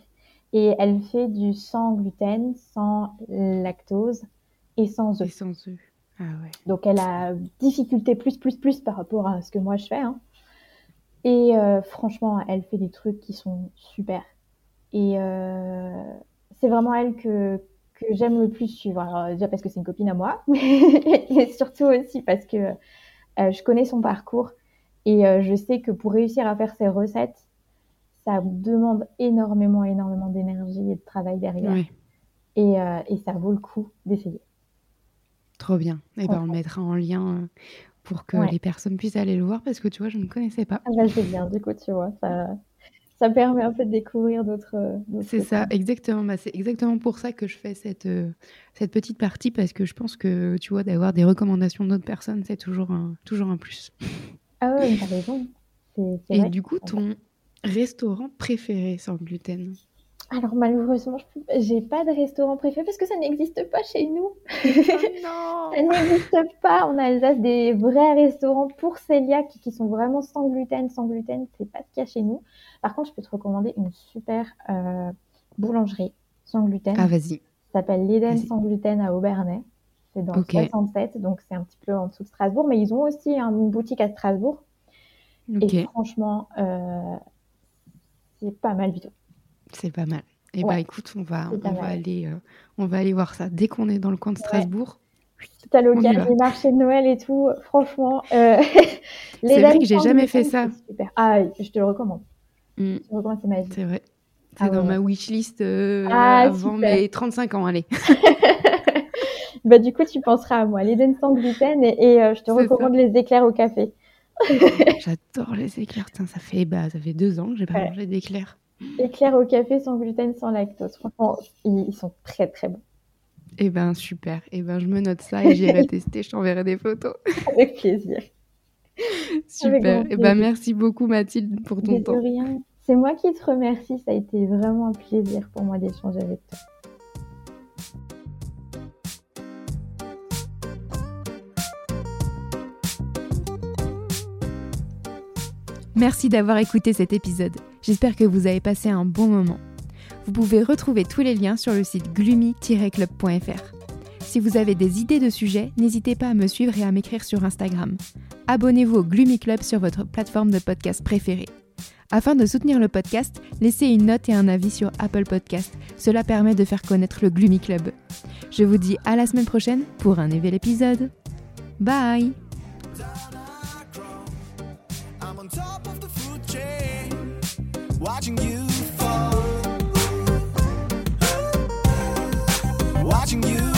[0.53, 4.23] Et elle fait du sans gluten, sans lactose
[4.77, 5.33] et sans Et œufs.
[5.33, 5.79] sans œufs.
[6.21, 6.51] Ah ouais.
[6.67, 9.97] Donc elle a difficulté plus, plus, plus par rapport à ce que moi je fais.
[9.97, 10.21] hein.
[11.25, 14.23] Et euh, franchement, elle fait des trucs qui sont super.
[14.93, 16.03] Et euh,
[16.61, 17.61] c'est vraiment elle que,
[17.95, 19.01] que j'aime le plus suivre.
[19.01, 22.57] Alors, déjà parce que c'est une copine à moi, mais surtout aussi parce que
[23.39, 24.51] euh, je connais son parcours
[25.05, 27.42] et je sais que pour réussir à faire ses recettes,
[28.25, 31.77] ça demande énormément, énormément d'énergie et de travail derrière.
[31.77, 31.93] Ouais,
[32.57, 34.43] Et, euh, et ça vaut le coup d'essayer.
[35.59, 36.03] trop bien.
[36.17, 37.47] Et ben, on le mettra en lien euh,
[38.03, 38.51] pour que Ouais.
[38.51, 40.83] les personnes puissent aller le voir parce que tu vois, je ne connaissais pas.
[40.85, 42.57] Ah bah, c'est bien, du coup, tu vois, ça,
[43.21, 44.77] ça permet un peu de découvrir d'autres.
[45.09, 46.25] d'autres C'est ça, exactement.
[46.25, 48.33] Bah, c'est exactement pour ça que je fais cette, euh,
[48.75, 52.43] cette petite partie parce que je pense que tu vois, d'avoir des recommandations d'autres personnes,
[52.45, 53.93] c'est toujours un, toujours un plus.
[54.61, 55.49] Ah ouais, t'as raison.
[55.99, 56.51] Et vrai.
[56.51, 57.17] du coup, ton
[57.65, 59.75] restaurant préféré sans gluten?
[60.31, 64.31] Alors, malheureusement, je j'ai pas de restaurant préféré parce que ça n'existe pas chez nous.
[65.23, 70.49] non Ça n'existe pas en Alsace des vrais restaurants pour cœliaques qui sont vraiment sans
[70.49, 72.43] gluten, sans gluten, c'est pas ce qu'il y a chez nous.
[72.81, 75.11] Par contre, je peux te recommander une super euh,
[75.59, 76.15] boulangerie
[76.47, 76.95] sans gluten.
[76.99, 77.43] Ah, vas-y.
[77.73, 79.63] Ça s'appelle l'Eden sans gluten à Aubernais.
[80.15, 80.53] C'est dans le Ok.
[80.53, 83.71] 67, donc c'est un petit peu en dessous de Strasbourg, mais ils ont aussi une
[83.71, 84.63] boutique à Strasbourg.
[85.61, 87.17] Et franchement, euh,
[88.43, 89.13] c'est pas mal du tout.
[89.73, 90.23] c'est pas mal.
[90.55, 90.75] Et Ouais.
[90.75, 92.37] bah écoute, on va, C'est on va aller, euh,
[92.77, 94.99] on va aller voir ça dès qu'on est dans le coin de Strasbourg.
[95.63, 98.23] Tout à y l'occasion, les marchés de Noël et tout, franchement.
[98.33, 98.59] Euh,
[99.43, 100.69] C'est vrai que j'ai jamais fait ça.
[100.89, 101.11] Super.
[101.17, 102.21] Ah, je te le recommande.
[102.77, 103.73] Mm, Je te le recommande, c'est magique.
[103.75, 104.03] c'est vrai.
[104.59, 104.89] C'est Ah dans ouais.
[104.89, 106.95] ma wishlist euh, Ah, avant super.
[106.97, 107.65] mes 35 ans.
[107.67, 107.87] Allez.
[109.65, 112.47] Bah, du coup, tu penseras à moi, l'Eden sans gluten, et, et, euh, je te
[112.47, 113.93] C'est recommande les éclairs au café.
[115.01, 116.07] J'adore les éclairs.
[116.07, 117.89] Putain, ça fait, bah, ça fait deux ans que j'ai pas Ouais.
[117.89, 118.59] mangé d'éclairs.
[118.99, 120.97] Éclairs au café sans gluten, sans lactose.
[120.97, 122.81] Franchement, ils, sont très très bons.
[123.59, 124.41] Eh ben super.
[124.51, 126.23] Eh ben je me note ça et j'irai tester.
[126.23, 127.15] Je t'enverrai des photos.
[127.53, 128.19] Avec plaisir.
[129.49, 130.05] Super.
[130.11, 132.19] Eh ben merci beaucoup Mathilde pour ton de temps.
[132.21, 132.61] rien.
[132.83, 133.99] C'est moi qui te remercie.
[134.01, 136.59] Ça a été vraiment un plaisir pour moi d'échanger avec toi.
[145.95, 147.57] Merci d'avoir écouté cet épisode.
[147.83, 149.59] J'espère que vous avez passé un bon moment.
[150.27, 153.63] Vous pouvez retrouver tous les liens sur le site gloomy-club.fr.
[154.21, 157.25] Si vous avez des idées de sujets, n'hésitez pas à me suivre et à m'écrire
[157.25, 157.97] sur Instagram.
[158.47, 161.49] Abonnez-vous au Gloomy Club sur votre plateforme de podcast préférée.
[162.11, 165.73] Afin de soutenir le podcast, laissez une note et un avis sur Apple Podcast.
[165.97, 167.91] Cela permet de faire connaître le Gloomy Club.
[168.51, 171.11] Je vous dis à la semaine prochaine pour un nouvel épisode.
[171.81, 172.33] Bye
[178.03, 178.67] watching you
[178.99, 179.33] fall,
[183.05, 183.72] watching you